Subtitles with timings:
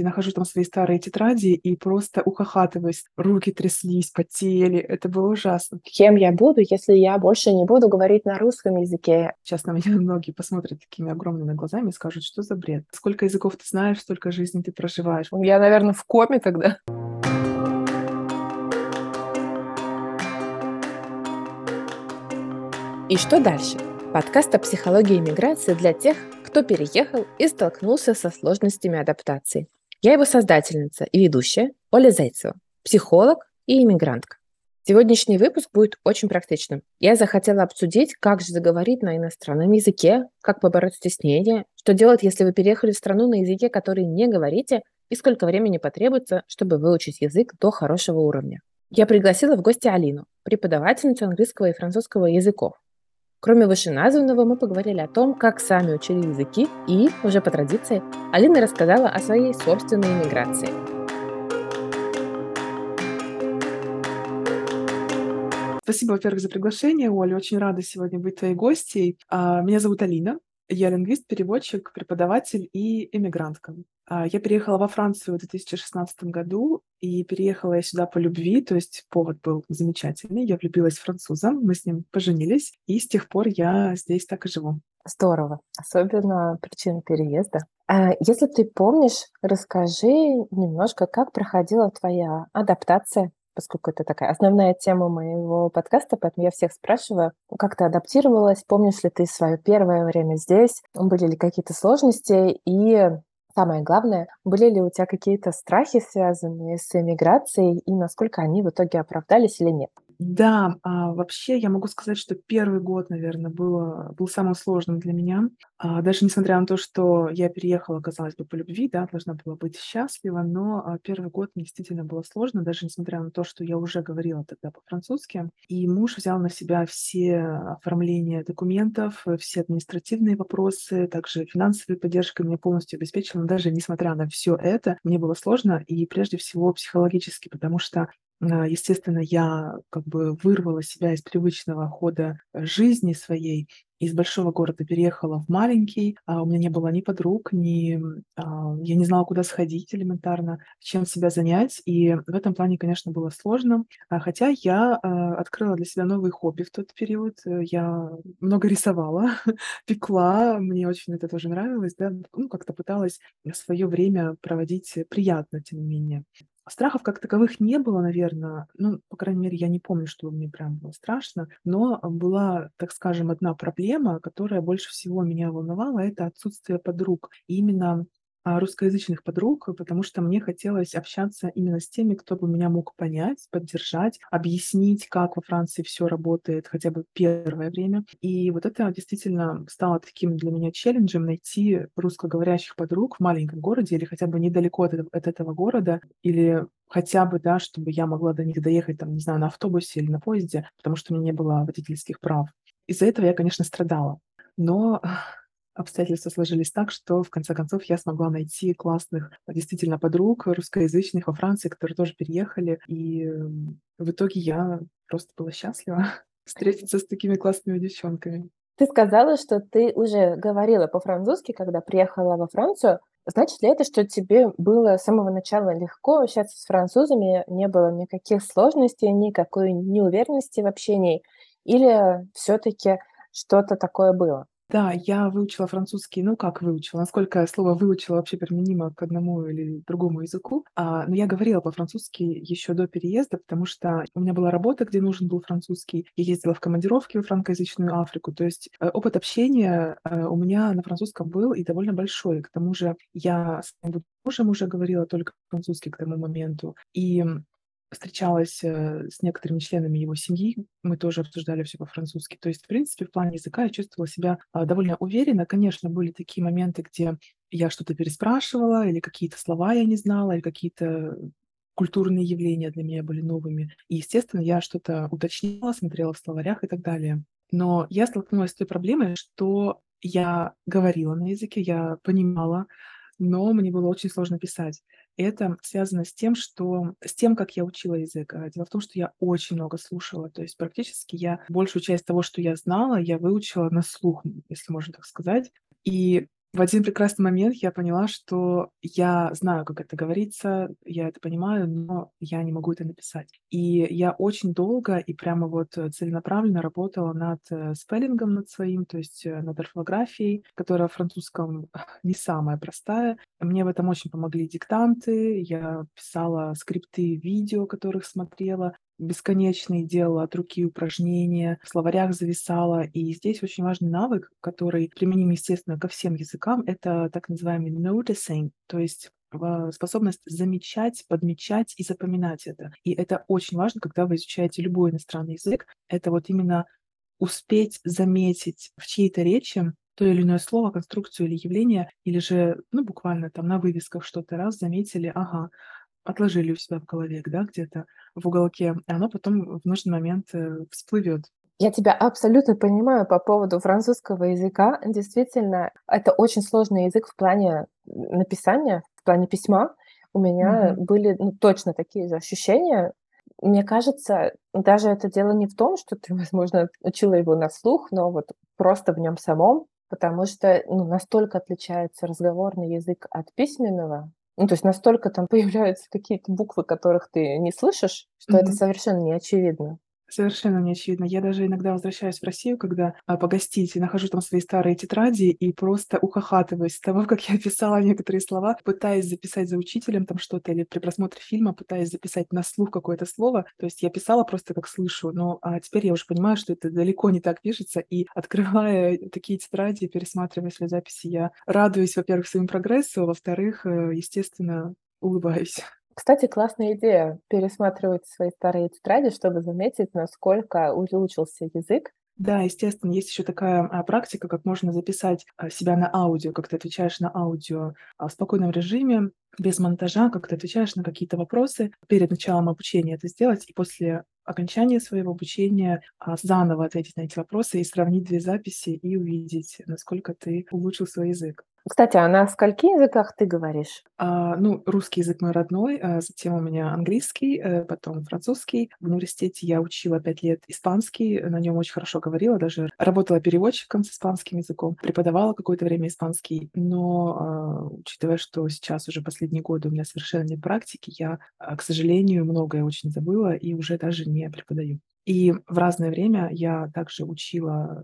[0.00, 3.04] Я нахожу там свои старые тетради и просто ухахатываюсь.
[3.18, 4.78] Руки тряслись, потели.
[4.78, 5.78] Это было ужасно.
[5.82, 9.34] Кем я буду, если я больше не буду говорить на русском языке?
[9.42, 12.84] Сейчас на меня многие посмотрят такими огромными глазами и скажут, что за бред.
[12.92, 15.28] Сколько языков ты знаешь, столько жизней ты проживаешь.
[15.32, 16.78] Я, наверное, в коме тогда.
[23.10, 23.76] И что дальше?
[24.14, 29.68] Подкаст о психологии иммиграции для тех, кто переехал и столкнулся со сложностями адаптации.
[30.02, 34.38] Я его создательница и ведущая Оля Зайцева, психолог и иммигрантка.
[34.82, 36.80] Сегодняшний выпуск будет очень практичным.
[37.00, 42.44] Я захотела обсудить, как же заговорить на иностранном языке, как побороть стеснение, что делать, если
[42.44, 47.20] вы переехали в страну на языке, который не говорите, и сколько времени потребуется, чтобы выучить
[47.20, 48.60] язык до хорошего уровня.
[48.88, 52.72] Я пригласила в гости Алину, преподавательницу английского и французского языков,
[53.42, 58.02] Кроме вышеназванного, мы поговорили о том, как сами учили языки и, уже по традиции,
[58.34, 60.68] Алина рассказала о своей собственной иммиграции.
[65.82, 67.34] Спасибо, во-первых, за приглашение, Оля.
[67.34, 69.18] Очень рада сегодня быть твоей гостьей.
[69.30, 70.38] А, меня зовут Алина.
[70.68, 73.74] Я лингвист, переводчик, преподаватель и эмигрантка.
[74.04, 78.74] А, я переехала во Францию в 2016 году, и переехала я сюда по любви, то
[78.74, 80.44] есть повод был замечательный.
[80.44, 84.46] Я влюбилась в француза, мы с ним поженились, и с тех пор я здесь так
[84.46, 84.80] и живу.
[85.06, 87.60] Здорово, особенно причина переезда.
[87.88, 95.08] А если ты помнишь, расскажи немножко, как проходила твоя адаптация поскольку это такая основная тема
[95.08, 100.36] моего подкаста, поэтому я всех спрашиваю, как ты адаптировалась, помнишь ли ты свое первое время
[100.36, 103.10] здесь, были ли какие-то сложности, и
[103.60, 108.70] Самое главное, были ли у тебя какие-то страхи, связанные с эмиграцией, и насколько они в
[108.70, 109.90] итоге оправдались или нет?
[110.22, 115.14] Да, а, вообще я могу сказать, что первый год, наверное, было, был самым сложным для
[115.14, 115.48] меня.
[115.78, 119.56] А, даже несмотря на то, что я переехала, казалось бы, по любви, да, должна была
[119.56, 123.64] быть счастлива, но а, первый год мне действительно было сложно, даже несмотря на то, что
[123.64, 125.48] я уже говорила тогда по-французски.
[125.68, 132.58] И муж взял на себя все оформления документов, все административные вопросы, также финансовая поддержка меня
[132.58, 133.40] полностью обеспечила.
[133.40, 138.08] Но даже несмотря на все это, мне было сложно, и прежде всего психологически, потому что
[138.40, 143.68] естественно, я как бы вырвала себя из привычного хода э, жизни своей,
[144.00, 148.00] из большого города переехала в маленький, а у меня не было ни подруг, ни
[148.34, 153.12] а, я не знала, куда сходить элементарно, чем себя занять, и в этом плане, конечно,
[153.12, 153.84] было сложно.
[154.08, 158.08] А, хотя я а, открыла для себя новые хобби в тот период, я
[158.40, 159.32] много рисовала,
[159.86, 163.20] пекла, мне очень это тоже нравилось, да, ну, как-то пыталась
[163.52, 166.24] свое время проводить приятно, тем не менее.
[166.70, 168.68] Страхов как таковых не было, наверное.
[168.78, 171.48] Ну, по крайней мере, я не помню, что мне прям было страшно.
[171.64, 177.30] Но была, так скажем, одна проблема, которая больше всего меня волновала, это отсутствие подруг.
[177.48, 178.06] И именно
[178.44, 183.46] русскоязычных подруг, потому что мне хотелось общаться именно с теми, кто бы меня мог понять,
[183.50, 188.04] поддержать, объяснить, как во Франции все работает хотя бы первое время.
[188.20, 193.96] И вот это действительно стало таким для меня челленджем найти русскоговорящих подруг в маленьком городе
[193.96, 198.32] или хотя бы недалеко от, от этого города, или хотя бы, да, чтобы я могла
[198.32, 201.26] до них доехать, там, не знаю, на автобусе или на поезде, потому что у меня
[201.26, 202.48] не было водительских прав.
[202.86, 204.18] Из-за этого я, конечно, страдала.
[204.56, 205.00] Но
[205.80, 211.32] обстоятельства сложились так, что в конце концов я смогла найти классных действительно подруг русскоязычных во
[211.32, 212.78] Франции, которые тоже переехали.
[212.86, 213.26] И
[213.98, 216.06] в итоге я просто была счастлива
[216.44, 218.50] встретиться с такими классными девчонками.
[218.76, 223.00] Ты сказала, что ты уже говорила по-французски, когда приехала во Францию.
[223.26, 227.92] Значит ли это, что тебе было с самого начала легко общаться с французами, не было
[227.92, 231.22] никаких сложностей, никакой неуверенности в общении?
[231.64, 233.00] Или все-таки
[233.32, 234.46] что-то такое было?
[234.72, 239.82] Да, я выучила французский, ну как выучила, насколько слово выучила вообще применимо к одному или
[239.84, 240.64] другому языку.
[240.76, 245.00] А, но я говорила по-французски еще до переезда, потому что у меня была работа, где
[245.00, 246.06] нужен был французский.
[246.14, 248.32] Я ездила в командировки в франкоязычную Африку.
[248.32, 252.40] То есть э, опыт общения э, у меня на французском был и довольно большой.
[252.42, 253.74] К тому же я с
[254.24, 256.76] мужем уже говорила только французски к тому моменту.
[256.92, 257.24] И
[257.90, 262.38] встречалась э, с некоторыми членами его семьи, мы тоже обсуждали все по-французски.
[262.40, 265.46] То есть, в принципе, в плане языка я чувствовала себя а, довольно уверенно.
[265.46, 267.16] Конечно, были такие моменты, где
[267.50, 271.16] я что-то переспрашивала, или какие-то слова я не знала, или какие-то
[271.74, 273.74] культурные явления для меня были новыми.
[273.88, 277.24] И, естественно, я что-то уточняла, смотрела в словарях и так далее.
[277.52, 282.66] Но я столкнулась с той проблемой, что я говорила на языке, я понимала,
[283.18, 284.82] но мне было очень сложно писать.
[285.20, 288.32] Это связано с тем, что с тем, как я учила язык.
[288.32, 290.30] А, дело в том, что я очень много слушала.
[290.30, 294.72] То есть практически я большую часть того, что я знала, я выучила на слух, если
[294.72, 295.52] можно так сказать.
[295.84, 301.20] И В один прекрасный момент я поняла, что я знаю, как это говорится, я это
[301.20, 303.28] понимаю, но я не могу это написать.
[303.50, 308.98] И я очень долго и прямо вот целенаправленно работала над э, спеллингом над своим, то
[308.98, 311.68] есть э, над орфографией, которая в французском
[312.02, 313.16] не самая простая.
[313.38, 320.34] Мне в этом очень помогли диктанты, я писала скрипты видео, которых смотрела, бесконечные делала от
[320.34, 322.84] руки упражнения, в словарях зависала.
[322.84, 328.50] И здесь очень важный навык, который применим, естественно, ко всем языкам, это так называемый noticing,
[328.66, 329.10] то есть
[329.72, 332.72] способность замечать, подмечать и запоминать это.
[332.82, 335.66] И это очень важно, когда вы изучаете любой иностранный язык.
[335.88, 336.66] Это вот именно
[337.18, 342.82] успеть заметить в чьей-то речи то или иное слово, конструкцию или явление, или же, ну,
[342.82, 345.50] буквально там на вывесках что-то раз заметили, ага,
[346.10, 350.26] отложили у себя в голове, да, где-то в уголке, и оно потом в нужный момент
[350.32, 351.24] э, всплывет.
[351.58, 354.80] Я тебя абсолютно понимаю по поводу французского языка.
[354.84, 359.74] Действительно, это очень сложный язык в плане написания, в плане письма.
[360.14, 360.74] У меня mm-hmm.
[360.76, 362.94] были ну, точно такие же ощущения.
[363.42, 367.88] Мне кажется, даже это дело не в том, что ты, возможно, учила его на слух,
[367.90, 374.10] но вот просто в нем самом, потому что ну, настолько отличается разговорный язык от письменного,
[374.40, 378.40] ну, то есть настолько там появляются какие-то буквы, которых ты не слышишь, что mm-hmm.
[378.40, 379.78] это совершенно не очевидно.
[380.10, 381.04] Совершенно не очевидно.
[381.04, 385.52] Я даже иногда возвращаюсь в Россию, когда а, погостить, нахожу там свои старые тетради и
[385.52, 390.50] просто ухахатываюсь с того, как я писала некоторые слова, пытаясь записать за учителем там что-то,
[390.50, 393.46] или при просмотре фильма пытаясь записать на слух какое-то слово.
[393.56, 396.70] То есть я писала просто как слышу, но а теперь я уже понимаю, что это
[396.70, 402.48] далеко не так пишется, и открывая такие тетради, пересматривая свои записи, я радуюсь, во-первых, своему
[402.48, 405.60] прогрессу, а во-вторых, э, естественно, улыбаюсь.
[406.00, 411.90] Кстати, классная идея пересматривать свои старые тетради, чтобы заметить, насколько улучшился язык.
[412.16, 416.48] Да, естественно, есть еще такая а, практика, как можно записать а, себя на аудио, как
[416.48, 421.18] ты отвечаешь на аудио а, в спокойном режиме, без монтажа, как ты отвечаешь на какие-то
[421.18, 425.82] вопросы перед началом обучения это сделать, и после окончания своего обучения
[426.22, 431.10] заново ответить на эти вопросы и сравнить две записи и увидеть, насколько ты улучшил свой
[431.10, 431.44] язык.
[431.68, 433.82] Кстати, а на скольких языках ты говоришь?
[433.98, 438.70] А, ну, русский язык мой родной, а затем у меня английский, а, потом французский.
[438.80, 443.84] В университете я учила пять лет испанский, на нем очень хорошо говорила, даже работала переводчиком
[443.84, 449.68] с испанским языком, преподавала какое-то время испанский, но а, учитывая, что сейчас уже последние годы
[449.68, 454.08] у меня совершенно нет практики, я, а, к сожалению, многое очень забыла и уже даже
[454.08, 454.80] не преподаю.
[455.04, 457.82] И в разное время я также учила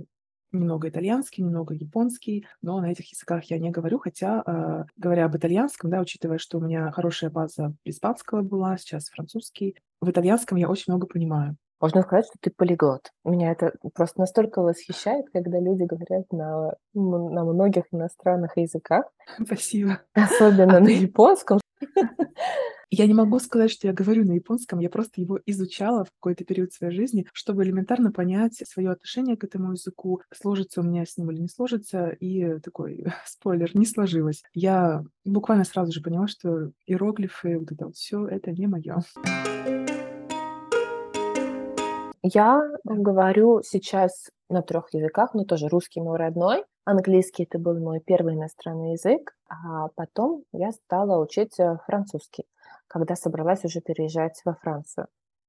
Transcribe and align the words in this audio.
немного 0.53 0.89
итальянский, 0.89 1.43
немного 1.43 1.75
японский, 1.75 2.47
но 2.63 2.81
на 2.81 2.93
этих 2.93 3.13
языках 3.13 3.45
я 3.45 3.59
не 3.59 3.71
говорю, 3.71 3.99
хотя, 3.99 4.43
э, 4.47 4.85
говоря 4.97 5.27
об 5.27 5.37
итальянском, 5.37 5.91
да, 5.91 6.01
учитывая, 6.01 6.39
что 6.39 6.59
у 6.59 6.61
меня 6.61 6.91
хорошая 6.93 7.31
база 7.31 7.75
испанского 7.85 8.43
была, 8.43 8.77
сейчас 8.79 9.09
французский, 9.09 9.77
в 10.01 10.11
итальянском 10.11 10.59
я 10.59 10.69
очень 10.69 10.93
много 10.93 11.07
понимаю. 11.07 11.57
Можно 11.81 12.03
сказать, 12.03 12.27
что 12.27 12.39
ты 12.41 12.51
полиглот. 12.51 13.11
Меня 13.25 13.53
это 13.53 13.73
просто 13.95 14.21
настолько 14.21 14.63
восхищает, 14.63 15.27
когда 15.31 15.61
люди 15.61 15.83
говорят 15.83 16.25
на, 16.33 16.73
на 16.95 17.45
многих 17.45 17.85
иностранных 17.93 18.57
языках. 18.57 19.05
Спасибо. 19.45 20.01
Особенно 20.15 20.79
а 20.79 20.81
на 20.81 20.87
ты... 20.87 20.93
японском. 20.93 21.61
Я 22.91 23.09
не 23.09 23.15
могу 23.15 23.41
сказать, 23.41 23.73
что 23.73 23.89
я 23.89 23.93
говорю 23.93 24.25
на 24.25 24.35
японском, 24.35 24.79
я 24.79 24.89
просто 24.89 25.21
его 25.21 25.41
изучала 25.45 26.05
в 26.05 26.13
какой-то 26.13 26.45
период 26.45 26.73
своей 26.73 26.95
жизни, 26.95 27.27
чтобы 27.33 27.65
элементарно 27.65 28.13
понять 28.13 28.63
свое 28.65 28.91
отношение 28.91 29.37
к 29.37 29.43
этому 29.43 29.73
языку, 29.73 30.21
сложится 30.33 30.83
у 30.83 30.85
меня 30.85 31.05
с 31.05 31.17
ним 31.17 31.33
или 31.33 31.41
не 31.41 31.49
сложится, 31.49 32.11
и 32.11 32.61
такой 32.61 33.05
спойлер, 33.27 33.75
не 33.75 33.87
сложилось. 33.87 34.45
Я 34.55 35.03
буквально 35.25 35.65
сразу 35.65 35.91
же 35.91 36.01
поняла, 36.01 36.29
что 36.29 36.71
иероглифы, 36.87 37.59
вот 37.59 37.73
это 37.73 37.87
вот 37.87 37.97
все, 37.97 38.25
это 38.29 38.53
не 38.53 38.69
мое. 38.69 39.03
Я 42.23 42.63
говорю 42.85 43.63
сейчас 43.65 44.31
на 44.49 44.63
трех 44.63 44.95
языках, 44.95 45.35
но 45.35 45.45
тоже 45.45 45.67
русский 45.67 46.01
мой 46.01 46.19
родной, 46.19 46.65
английский 46.85 47.43
это 47.43 47.59
был 47.59 47.81
мой 47.81 48.01
первый 48.01 48.35
иностранный 48.35 48.93
язык, 48.93 49.37
а 49.49 49.89
потом 49.97 50.45
я 50.53 50.71
стала 50.71 51.21
учить 51.23 51.59
э, 51.59 51.79
французский, 51.85 52.45
когда 52.89 53.17
собралась 53.17 53.65
уже 53.65 53.81
переезжать 53.81 54.41
во 54.45 54.55
Францию. 54.55 55.07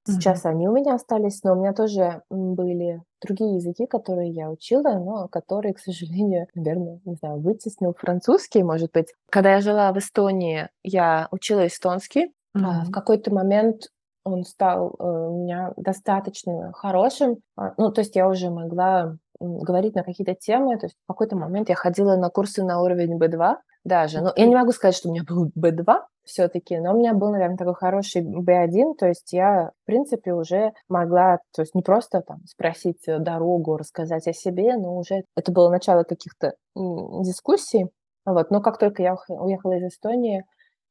Сейчас 0.08 0.46
mm-hmm. 0.46 0.50
они 0.50 0.68
у 0.70 0.72
меня 0.72 0.96
остались, 0.96 1.44
но 1.44 1.52
у 1.52 1.56
меня 1.56 1.74
тоже 1.74 2.22
были 2.30 3.04
другие 3.22 3.56
языки, 3.56 3.86
которые 3.86 4.32
я 4.32 4.50
учила, 4.50 4.94
но 4.94 5.28
которые, 5.28 5.74
к 5.74 5.80
сожалению, 5.80 6.48
наверное, 6.56 7.02
не 7.04 7.16
знаю, 7.16 7.42
вытеснил 7.42 7.94
французский, 7.94 8.64
может 8.64 8.92
быть. 8.94 9.14
Когда 9.30 9.54
я 9.54 9.62
жила 9.62 9.92
в 9.92 9.98
Эстонии, 9.98 10.70
я 10.84 11.28
учила 11.32 11.68
эстонский. 11.68 12.28
Mm-hmm. 12.56 12.64
А 12.64 12.86
в 12.86 12.92
какой-то 12.92 13.34
момент 13.34 13.90
он 14.24 14.44
стал 14.44 14.96
э, 14.98 15.04
у 15.04 15.44
меня 15.44 15.74
достаточно 15.78 16.72
хорошим. 16.74 17.38
А, 17.58 17.74
ну, 17.78 17.92
то 17.92 18.02
есть 18.02 18.16
я 18.16 18.28
уже 18.28 18.50
могла 18.50 19.18
говорить 19.40 19.96
на 19.96 20.04
какие-то 20.04 20.36
темы. 20.36 20.78
То 20.78 20.88
есть 20.88 20.96
в 21.04 21.08
какой-то 21.08 21.36
момент 21.36 21.70
я 21.70 21.76
ходила 21.76 22.16
на 22.16 22.30
курсы 22.30 22.64
на 22.64 22.82
уровень 22.82 23.18
B2 23.18 23.58
даже. 23.84 24.22
Ну, 24.22 24.32
я 24.36 24.46
не 24.46 24.56
могу 24.56 24.72
сказать, 24.72 24.96
что 24.96 25.10
у 25.10 25.12
меня 25.12 25.24
был 25.28 25.52
B2 25.58 25.84
все-таки, 26.28 26.78
но 26.78 26.94
у 26.94 26.98
меня 26.98 27.14
был, 27.14 27.32
наверное, 27.32 27.58
такой 27.58 27.74
хороший 27.74 28.22
B1, 28.22 28.96
то 28.98 29.08
есть 29.08 29.34
я, 29.34 29.72
в 29.84 29.86
принципе, 29.86 30.34
уже 30.34 30.74
могла, 30.90 31.40
то 31.56 31.62
есть 31.62 31.74
не 31.74 31.82
просто 31.82 32.22
там 32.22 32.46
спросить 32.46 33.04
дорогу, 33.08 33.78
рассказать 33.78 34.28
о 34.28 34.34
себе, 34.34 34.76
но 34.78 34.96
уже 34.96 35.24
это 35.36 35.52
было 35.52 35.70
начало 35.70 36.04
каких-то 36.04 36.54
дискуссий. 36.76 37.88
Вот. 38.26 38.52
Но 38.52 38.62
как 38.62 38.78
только 38.78 39.02
я 39.02 39.16
уехала 39.30 39.78
из 39.78 39.94
Эстонии, 39.94 40.44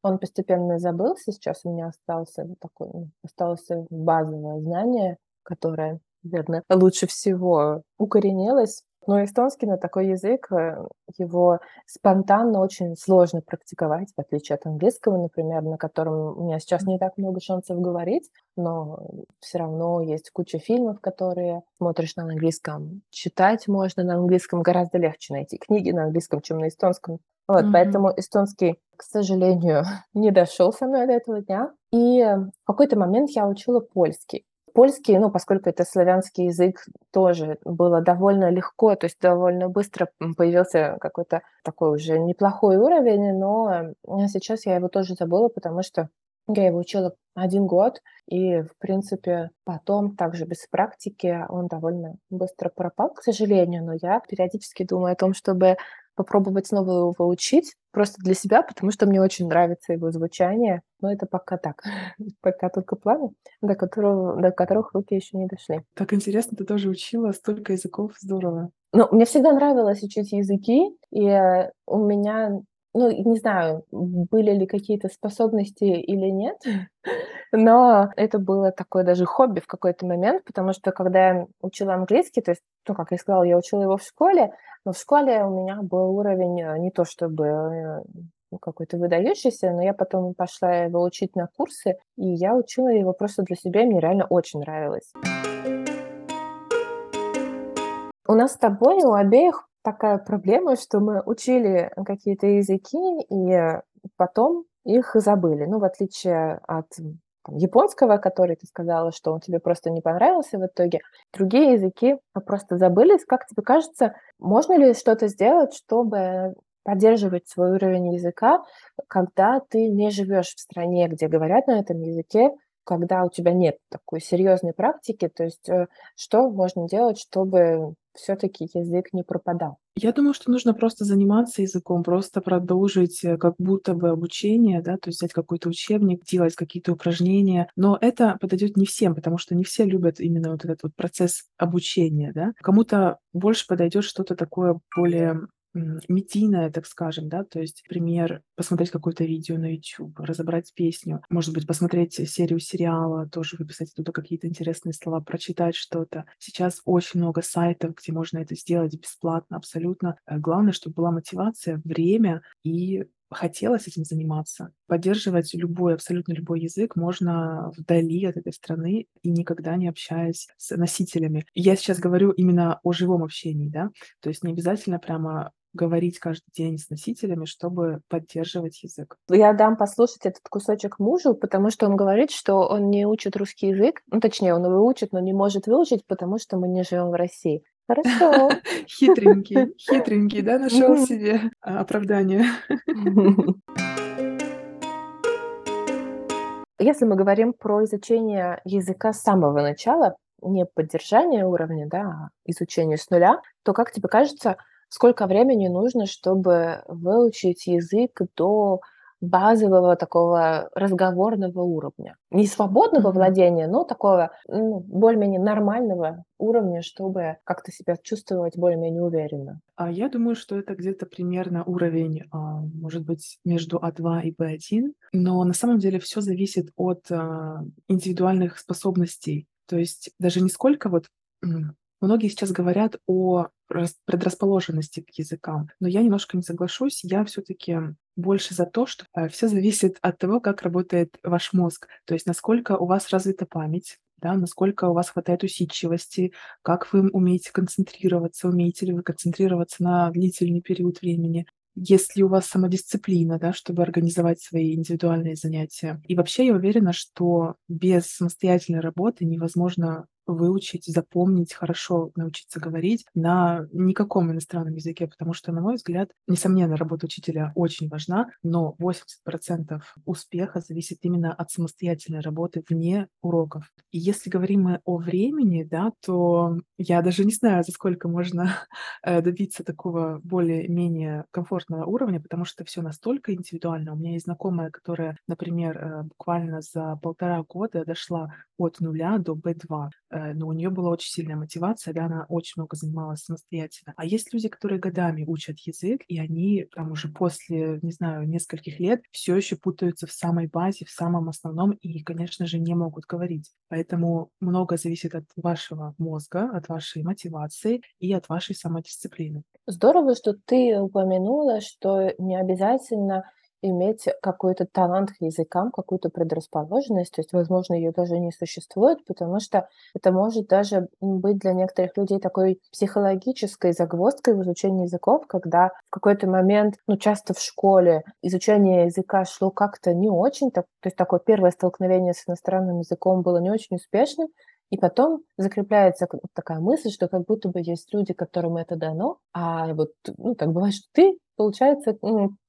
он 0.02 0.19
постепенно 0.19 0.78
забылся. 0.78 1.33
Сейчас 1.33 1.61
у 1.64 1.73
меня 1.73 1.88
остался 1.88 2.47
такой, 2.61 3.11
осталось 3.23 3.66
базовое 3.90 4.61
знание, 4.61 5.19
которое, 5.43 6.00
наверное, 6.23 6.62
лучше 6.71 7.07
всего 7.07 7.83
укоренилось. 7.99 8.83
Но 9.06 9.22
эстонский 9.22 9.66
на 9.66 9.76
такой 9.76 10.08
язык, 10.08 10.50
э, 10.52 10.84
его 11.18 11.60
спонтанно 11.86 12.60
очень 12.60 12.96
сложно 12.96 13.40
практиковать, 13.40 14.12
в 14.16 14.20
отличие 14.20 14.56
от 14.56 14.66
английского, 14.66 15.16
например, 15.16 15.62
на 15.62 15.76
котором 15.76 16.38
у 16.38 16.44
меня 16.44 16.58
сейчас 16.58 16.82
не 16.84 16.98
так 16.98 17.16
много 17.16 17.40
шансов 17.40 17.80
говорить, 17.80 18.30
но 18.56 18.98
все 19.40 19.58
равно 19.58 20.00
есть 20.00 20.30
куча 20.30 20.58
фильмов, 20.58 21.00
которые 21.00 21.62
смотришь 21.78 22.16
на 22.16 22.25
английском. 22.25 23.02
Читать 23.10 23.68
можно 23.68 24.02
на 24.02 24.14
английском 24.16 24.62
гораздо 24.62 24.98
легче 24.98 25.34
найти 25.34 25.58
книги 25.58 25.90
на 25.90 26.04
английском, 26.04 26.40
чем 26.40 26.58
на 26.58 26.68
эстонском. 26.68 27.18
Вот, 27.48 27.64
mm-hmm. 27.64 27.72
поэтому 27.72 28.12
эстонский, 28.16 28.80
к 28.96 29.02
сожалению, 29.02 29.84
не 30.14 30.30
дошел 30.30 30.72
со 30.72 30.86
мной 30.86 31.06
до 31.06 31.12
этого 31.12 31.42
дня. 31.42 31.70
И 31.92 32.22
в 32.22 32.66
какой-то 32.66 32.98
момент 32.98 33.30
я 33.30 33.46
учила 33.46 33.80
польский. 33.80 34.44
Польский, 34.76 35.16
ну, 35.16 35.30
поскольку 35.30 35.71
это 35.71 35.85
славянский 35.85 36.49
язык, 36.49 36.85
тоже 37.11 37.56
было 37.64 38.02
довольно 38.02 38.50
легко, 38.50 38.95
то 38.95 39.06
есть 39.06 39.18
довольно 39.18 39.71
быстро 39.71 40.11
появился 40.37 40.99
какой-то 41.00 41.40
такой 41.64 41.95
уже 41.95 42.18
неплохой 42.18 42.76
уровень, 42.76 43.38
но 43.38 43.95
сейчас 44.28 44.66
я 44.66 44.76
его 44.76 44.88
тоже 44.88 45.14
забыла, 45.14 45.49
потому 45.49 45.83
что 45.83 46.11
я 46.47 46.66
его 46.66 46.78
учила 46.78 47.14
один 47.35 47.66
год, 47.66 48.02
и, 48.26 48.61
в 48.61 48.76
принципе, 48.78 49.49
потом 49.64 50.14
также 50.14 50.45
без 50.45 50.66
практики 50.71 51.47
он 51.49 51.68
довольно 51.68 52.16
быстро 52.28 52.68
пропал, 52.68 53.14
к 53.14 53.23
сожалению, 53.23 53.83
но 53.83 53.95
я 53.95 54.21
периодически 54.21 54.85
думаю 54.85 55.14
о 55.14 55.16
том, 55.16 55.33
чтобы 55.33 55.78
попробовать 56.16 56.66
снова 56.66 57.12
его 57.12 57.28
учить 57.28 57.75
просто 57.92 58.16
для 58.23 58.35
себя, 58.35 58.62
потому 58.62 58.90
что 58.90 59.06
мне 59.06 59.20
очень 59.20 59.46
нравится 59.46 59.92
его 59.92 60.11
звучание. 60.11 60.82
Но 61.00 61.12
это 61.12 61.26
пока 61.26 61.56
так, 61.56 61.82
пока 62.40 62.68
только 62.68 62.96
планы, 62.96 63.30
до, 63.62 63.75
которого, 63.75 64.40
до 64.40 64.50
которых 64.50 64.92
руки 64.94 65.14
еще 65.14 65.37
не 65.38 65.46
дошли. 65.46 65.82
Так 65.94 66.12
интересно, 66.12 66.56
ты 66.56 66.64
тоже 66.64 66.88
учила 66.88 67.32
столько 67.32 67.73
языков, 67.73 68.12
здорово. 68.20 68.70
Ну, 68.92 69.08
мне 69.12 69.26
всегда 69.26 69.52
нравилось 69.52 70.02
учить 70.02 70.32
языки, 70.32 70.90
и 71.11 71.68
у 71.87 71.99
меня 71.99 72.61
ну, 72.97 73.11
не 73.11 73.38
знаю, 73.38 73.85
были 73.93 74.53
ли 74.53 74.67
какие-то 74.67 75.09
способности 75.09 75.85
или 75.85 76.31
нет, 76.31 76.57
но 77.53 78.09
это 78.17 78.38
было 78.38 78.73
такое 78.73 79.05
даже 79.05 79.26
хобби 79.26 79.61
в 79.61 79.67
какой-то 79.67 80.07
момент, 80.07 80.45
потому 80.45 80.73
что 80.73 80.93
когда 80.93 81.29
я 81.29 81.47
учила 81.61 81.95
английский, 81.95 82.41
то 82.41 82.53
есть, 82.53 82.62
ну, 82.88 82.95
как 82.95 83.11
я 83.11 83.19
сказала, 83.19 83.43
я 83.43 83.59
учила 83.59 83.83
его 83.83 83.99
в 83.99 84.03
школе, 84.03 84.53
но 84.87 84.93
в 84.93 84.99
школе 84.99 85.45
у 85.45 85.50
меня 85.50 85.83
был 85.83 86.17
уровень 86.17 86.61
э, 86.62 86.79
не 86.79 86.91
то 86.91 87.05
чтобы 87.05 87.45
э, 87.45 88.03
ну, 88.50 88.59
какой-то 88.59 88.97
выдающийся, 88.97 89.73
но 89.73 89.83
я 89.83 89.93
потом 89.93 90.33
пошла 90.33 90.73
его 90.85 91.03
учить 91.03 91.37
на 91.37 91.49
курсы, 91.55 91.97
и 92.17 92.26
я 92.26 92.55
учила 92.55 92.88
его 92.88 93.12
просто 93.12 93.43
для 93.43 93.57
себя, 93.57 93.83
и 93.83 93.87
мне 93.87 94.00
реально 94.00 94.26
очень 94.31 94.61
нравилось. 94.61 95.12
У 98.29 98.33
нас 98.33 98.55
с 98.55 98.57
тобой 98.57 99.05
у 99.05 99.12
обеих 99.12 99.69
такая 99.87 100.19
проблема, 100.19 100.75
что 100.75 100.99
мы 100.99 101.23
учили 101.25 101.93
какие-то 102.05 102.49
языки 102.49 102.99
и 103.31 103.81
потом 104.16 104.64
их 104.85 105.12
забыли. 105.14 105.64
Ну, 105.64 105.78
в 105.78 105.85
отличие 105.85 106.61
от 106.66 106.88
там, 107.45 107.57
японского, 107.57 108.16
который 108.16 108.57
ты 108.57 108.66
сказала, 108.66 109.12
что 109.12 109.33
он 109.33 109.38
тебе 109.38 109.61
просто 109.61 109.90
не 109.90 110.00
понравился 110.00 110.59
в 110.59 110.66
итоге, 110.66 110.99
другие 111.33 111.75
языки 111.75 112.16
просто 112.47 112.78
забылись. 112.78 113.25
Как 113.25 113.47
тебе 113.47 113.62
кажется, 113.62 114.14
можно 114.40 114.76
ли 114.76 114.93
что-то 114.93 115.28
сделать, 115.28 115.73
чтобы 115.73 116.55
поддерживать 116.83 117.47
свой 117.49 117.71
уровень 117.71 118.14
языка, 118.14 118.64
когда 119.07 119.61
ты 119.61 119.88
не 119.88 120.11
живешь 120.11 120.52
в 120.52 120.59
стране, 120.59 121.07
где 121.07 121.28
говорят 121.28 121.69
на 121.69 121.78
этом 121.78 122.00
языке, 122.00 122.50
когда 122.87 123.25
у 123.25 123.31
тебя 123.31 123.52
нет 123.52 123.76
такой 123.90 124.21
серьезной 124.21 124.73
практики, 124.73 125.28
то 125.28 125.45
есть 125.45 125.69
э, 125.69 125.88
что 126.14 126.49
можно 126.49 126.88
делать, 126.88 127.19
чтобы 127.19 127.95
все-таки 128.14 128.69
язык 128.73 129.12
не 129.12 129.23
пропадал? 129.23 129.78
Я 129.99 130.12
думаю, 130.12 130.35
что 130.35 130.50
нужно 130.50 130.75
просто 130.75 131.05
заниматься 131.05 131.62
языком, 131.62 132.02
просто 132.02 132.40
продолжить 132.40 133.25
э, 133.25 133.38
как 133.38 133.55
будто 133.59 133.95
бы 133.95 134.11
обучение, 134.11 134.83
да, 134.83 134.99
то 134.99 135.09
есть 135.09 135.19
взять 135.19 135.33
какой-то 135.33 135.69
учебник, 135.69 136.25
делать 136.25 136.55
какие-то 136.55 136.93
упражнения. 136.93 137.71
Но 137.76 137.97
это 138.00 138.37
подойдет 138.40 138.76
не 138.76 138.87
всем, 138.87 139.14
потому 139.14 139.38
что 139.38 139.55
не 139.55 139.64
все 139.64 139.85
любят 139.85 140.21
именно 140.21 140.50
вот 140.52 140.64
этот 140.64 140.83
вот 140.83 140.95
процесс 140.95 141.45
обучения, 141.57 142.33
да. 142.35 142.52
Кому-то 142.57 143.19
больше 143.33 143.66
подойдет 143.66 144.05
что-то 144.05 144.37
такое 144.37 144.78
более 144.95 145.40
медийное, 146.09 146.71
так 146.71 146.87
скажем, 146.87 147.28
да, 147.28 147.45
то 147.45 147.61
есть, 147.61 147.83
например, 147.85 148.42
посмотреть 148.54 148.90
какое-то 148.90 149.25
видео 149.25 149.59
на 149.59 149.75
YouTube, 149.75 150.18
разобрать 150.18 150.73
песню, 150.75 151.23
может 151.30 151.54
быть, 151.54 151.66
посмотреть 151.66 152.14
серию 152.14 152.59
сериала, 152.59 153.28
тоже 153.28 153.56
выписать 153.59 153.92
оттуда 153.92 154.12
какие-то 154.12 154.49
интересные 154.49 154.92
слова, 154.92 155.21
прочитать 155.21 155.76
что-то. 155.76 156.25
Сейчас 156.38 156.80
очень 156.85 157.21
много 157.21 157.42
сайтов, 157.42 157.95
где 157.95 158.12
можно 158.12 158.38
это 158.38 158.54
сделать 158.54 158.99
бесплатно 158.99 159.56
абсолютно. 159.56 160.16
Э, 160.26 160.38
главное, 160.38 160.73
чтобы 160.73 160.95
была 160.95 161.11
мотивация, 161.11 161.80
время 161.85 162.42
и 162.62 163.04
хотелось 163.30 163.88
этим 163.88 164.04
заниматься. 164.04 164.73
Поддерживать 164.87 165.52
любой, 165.54 165.95
абсолютно 165.95 166.33
любой 166.33 166.61
язык 166.61 166.97
можно 166.97 167.73
вдали 167.76 168.25
от 168.25 168.37
этой 168.37 168.52
страны 168.52 169.06
и 169.23 169.30
никогда 169.30 169.76
не 169.76 169.88
общаясь 169.88 170.49
с 170.56 170.76
носителями. 170.76 171.47
Я 171.54 171.76
сейчас 171.76 171.99
говорю 171.99 172.30
именно 172.30 172.80
о 172.83 172.92
живом 172.92 173.25
общении, 173.25 173.68
да, 173.68 173.90
то 174.21 174.28
есть 174.28 174.45
не 174.45 174.52
обязательно 174.52 174.99
прямо 174.99 175.52
говорить 175.76 176.18
каждый 176.18 176.50
день 176.52 176.78
с 176.78 176.90
носителями, 176.90 177.45
чтобы 177.45 178.00
поддерживать 178.09 178.83
язык. 178.83 179.16
Я 179.30 179.52
дам 179.52 179.76
послушать 179.76 180.26
этот 180.26 180.42
кусочек 180.49 180.99
мужу, 180.99 181.35
потому 181.35 181.71
что 181.71 181.87
он 181.87 181.95
говорит, 181.95 182.33
что 182.33 182.66
он 182.66 182.90
не 182.90 183.06
учит 183.06 183.37
русский 183.37 183.68
язык, 183.68 184.02
ну, 184.11 184.18
точнее, 184.21 184.54
он 184.54 184.64
его 184.64 184.85
учит, 184.85 185.12
но 185.12 185.21
не 185.21 185.33
может 185.33 185.68
выучить, 185.68 186.04
потому 186.06 186.38
что 186.38 186.56
мы 186.56 186.66
не 186.68 186.83
живем 186.83 187.11
в 187.11 187.14
России. 187.14 187.62
Хорошо. 187.88 188.50
Хитренький, 188.88 189.75
хитренький, 189.78 190.42
да, 190.42 190.59
нашел 190.59 190.97
себе 190.97 191.52
а, 191.61 191.80
оправдание. 191.80 192.47
Если 196.78 197.06
мы 197.06 197.16
говорим 197.16 197.52
про 197.54 197.85
изучение 197.85 198.61
языка 198.64 199.12
с 199.12 199.23
самого 199.23 199.62
начала, 199.62 200.16
не 200.42 200.66
поддержание 200.66 201.47
уровня, 201.47 201.87
да, 201.88 202.00
а 202.00 202.28
изучение 202.45 202.99
с 202.99 203.09
нуля, 203.09 203.40
то, 203.64 203.73
как 203.73 203.92
тебе 203.92 204.09
кажется, 204.09 204.56
сколько 204.88 205.26
времени 205.26 205.69
нужно, 205.69 206.07
чтобы 206.07 206.83
выучить 206.87 207.66
язык 207.66 208.21
до 208.37 208.81
базового 209.21 209.97
такого 209.97 210.69
разговорного 210.75 211.62
уровня. 211.62 212.16
Не 212.31 212.47
свободного 212.47 213.09
mm-hmm. 213.09 213.14
владения, 213.14 213.66
но 213.66 213.85
такого 213.85 214.31
ну, 214.47 214.81
более-менее 214.81 215.40
нормального 215.40 216.25
уровня, 216.38 216.83
чтобы 216.83 217.38
как-то 217.45 217.73
себя 217.73 217.97
чувствовать 217.97 218.57
более-менее 218.57 219.02
уверенно. 219.02 219.61
А 219.76 219.90
я 219.90 220.09
думаю, 220.09 220.37
что 220.37 220.59
это 220.59 220.75
где-то 220.75 221.07
примерно 221.07 221.64
уровень, 221.64 222.25
а, 222.31 222.61
может 222.61 223.05
быть, 223.05 223.38
между 223.45 223.78
А2 223.78 224.23
и 224.25 224.35
Б1, 224.35 224.93
но 225.12 225.43
на 225.45 225.55
самом 225.55 225.78
деле 225.78 225.99
все 225.99 226.21
зависит 226.21 226.71
от 226.76 227.11
а, 227.11 227.62
индивидуальных 227.88 228.59
способностей. 228.59 229.47
То 229.66 229.76
есть 229.78 230.11
даже 230.19 230.40
не 230.40 230.50
сколько 230.50 230.88
вот 230.88 231.07
Многие 232.00 232.29
сейчас 232.29 232.53
говорят 232.53 232.97
о 233.07 233.49
предрасположенности 233.69 235.00
к 235.00 235.11
языкам, 235.19 235.71
но 235.81 235.88
я 235.88 236.03
немножко 236.03 236.37
не 236.37 236.43
соглашусь. 236.43 237.03
Я 237.03 237.25
все-таки 237.25 237.79
больше 238.17 238.55
за 238.55 238.67
то, 238.67 238.87
что 238.87 239.07
э, 239.15 239.29
все 239.29 239.49
зависит 239.49 239.99
от 240.03 240.19
того, 240.19 240.41
как 240.41 240.62
работает 240.62 241.19
ваш 241.23 241.53
мозг, 241.53 241.88
то 242.05 242.15
есть 242.15 242.26
насколько 242.26 242.76
у 242.76 242.87
вас 242.87 243.11
развита 243.11 243.47
память, 243.47 243.99
да, 244.19 244.35
насколько 244.35 244.88
у 244.88 244.95
вас 244.95 245.11
хватает 245.11 245.43
усидчивости, 245.43 246.33
как 246.62 246.93
вы 246.93 247.11
умеете 247.11 247.53
концентрироваться, 247.53 248.49
умеете 248.49 248.87
ли 248.87 248.93
вы 248.93 249.03
концентрироваться 249.03 249.83
на 249.83 250.11
длительный 250.11 250.62
период 250.62 251.00
времени, 251.03 251.47
есть 251.75 252.17
ли 252.17 252.25
у 252.25 252.29
вас 252.29 252.47
самодисциплина, 252.47 253.38
да, 253.38 253.53
чтобы 253.53 253.83
организовать 253.83 254.41
свои 254.41 254.75
индивидуальные 254.75 255.37
занятия. 255.37 256.00
И 256.05 256.15
вообще 256.15 256.47
я 256.47 256.55
уверена, 256.55 256.95
что 256.95 257.57
без 257.69 258.07
самостоятельной 258.07 258.81
работы 258.81 259.26
невозможно 259.26 260.07
выучить, 260.26 260.85
запомнить, 260.85 261.54
хорошо 261.54 262.11
научиться 262.16 262.61
говорить 262.61 263.06
на 263.14 263.66
никаком 263.73 264.30
иностранном 264.30 264.75
языке, 264.75 265.06
потому 265.06 265.33
что, 265.33 265.52
на 265.52 265.61
мой 265.61 265.76
взгляд, 265.76 266.11
несомненно, 266.26 266.76
работа 266.76 267.06
учителя 267.06 267.52
очень 267.54 267.88
важна, 267.88 268.28
но 268.42 268.76
80% 268.80 269.80
успеха 270.04 270.61
зависит 270.61 270.99
именно 271.02 271.33
от 271.33 271.50
самостоятельной 271.50 272.21
работы 272.21 272.64
вне 272.68 273.09
уроков. 273.23 273.71
И 273.90 273.99
если 273.99 274.30
говорим 274.30 274.62
мы 274.62 274.80
о 274.85 274.97
времени, 274.97 275.62
да, 275.62 275.92
то 276.04 276.59
я 276.78 277.02
даже 277.02 277.25
не 277.25 277.33
знаю, 277.33 277.62
за 277.62 277.73
сколько 277.73 278.09
можно 278.09 278.50
э, 279.02 279.21
добиться 279.23 279.64
такого 279.64 280.21
более-менее 280.25 281.25
комфортного 281.30 281.85
уровня, 281.85 282.21
потому 282.21 282.45
что 282.45 282.64
все 282.64 282.83
настолько 282.83 283.35
индивидуально. 283.35 283.92
У 283.92 283.97
меня 283.97 284.12
есть 284.12 284.25
знакомая, 284.25 284.71
которая, 284.71 285.16
например, 285.28 285.78
э, 285.78 286.02
буквально 286.04 286.62
за 286.62 286.97
полтора 286.97 287.42
года 287.42 287.85
дошла 287.85 288.35
от 288.56 288.80
нуля 288.80 289.18
до 289.18 289.35
B2 289.35 289.90
Э, 290.15 290.15
но 290.35 290.49
у 290.49 290.52
нее 290.52 290.70
была 290.70 290.90
очень 290.90 291.11
сильная 291.11 291.37
мотивация, 291.37 291.94
да, 291.94 292.06
она 292.06 292.26
очень 292.28 292.54
много 292.56 292.76
занималась 292.76 293.20
самостоятельно. 293.20 293.94
А 293.96 294.04
есть 294.04 294.32
люди, 294.32 294.49
которые 294.49 294.78
годами 294.78 295.25
учат 295.26 295.58
язык, 295.61 296.02
и 296.08 296.18
они 296.18 296.66
там 296.75 296.92
уже 296.92 297.08
после, 297.08 297.78
не 297.82 297.92
знаю, 297.92 298.28
нескольких 298.28 298.80
лет 298.80 299.02
все 299.11 299.37
еще 299.37 299.56
путаются 299.56 300.06
в 300.06 300.12
самой 300.12 300.46
базе, 300.46 300.85
в 300.85 300.90
самом 300.90 301.28
основном, 301.28 301.73
и, 301.73 302.02
конечно 302.02 302.46
же, 302.46 302.58
не 302.58 302.75
могут 302.75 303.04
говорить. 303.04 303.52
Поэтому 303.68 304.30
много 304.40 304.76
зависит 304.76 305.14
от 305.14 305.25
вашего 305.37 305.94
мозга, 305.99 306.50
от 306.52 306.68
вашей 306.68 307.02
мотивации 307.02 307.82
и 307.99 308.12
от 308.12 308.28
вашей 308.28 308.54
самодисциплины. 308.54 309.42
Здорово, 309.66 310.14
что 310.14 310.35
ты 310.35 310.78
упомянула, 310.80 311.61
что 311.61 312.12
не 312.18 312.37
обязательно 312.37 313.25
иметь 313.62 314.04
какой-то 314.22 314.66
талант 314.66 315.10
к 315.12 315.16
языкам, 315.20 315.70
какую-то 315.70 316.08
предрасположенность, 316.10 317.12
то 317.12 317.20
есть, 317.20 317.32
возможно, 317.32 317.75
ее 317.75 317.92
даже 317.92 318.18
не 318.18 318.32
существует, 318.32 319.04
потому 319.06 319.40
что 319.40 319.68
это 319.94 320.12
может 320.12 320.48
даже 320.48 320.88
быть 321.00 321.38
для 321.38 321.52
некоторых 321.52 321.96
людей 321.96 322.20
такой 322.20 322.60
психологической 322.72 323.72
загвоздкой 323.72 324.34
в 324.34 324.42
изучении 324.42 324.84
языков, 324.84 325.26
когда 325.26 325.68
в 325.88 325.90
какой-то 325.90 326.28
момент, 326.28 326.76
ну, 326.86 326.96
часто 326.96 327.34
в 327.34 327.40
школе 327.40 328.02
изучение 328.22 328.84
языка 328.86 329.25
шло 329.25 329.50
как-то 329.50 329.94
не 329.94 330.08
очень, 330.08 330.50
так, 330.50 330.66
то 330.80 330.88
есть 330.88 330.96
такое 330.96 331.20
первое 331.20 331.50
столкновение 331.50 332.14
с 332.14 332.28
иностранным 332.28 332.78
языком 332.80 333.22
было 333.22 333.38
не 333.38 333.50
очень 333.50 333.76
успешным, 333.76 334.28
И 334.70 334.78
потом 334.78 335.20
закрепляется 335.37 336.06
такая 336.35 336.61
мысль, 336.61 336.90
что 336.90 337.08
как 337.08 337.25
будто 337.25 337.49
бы 337.49 337.61
есть 337.61 337.92
люди, 337.94 338.12
которым 338.12 338.56
это 338.56 338.76
дано, 338.76 339.18
а 339.32 339.73
вот, 339.75 339.90
ну, 340.18 340.35
так 340.35 340.52
бывает, 340.52 340.75
что 340.75 340.88
ты, 340.92 341.18
получается, 341.37 341.96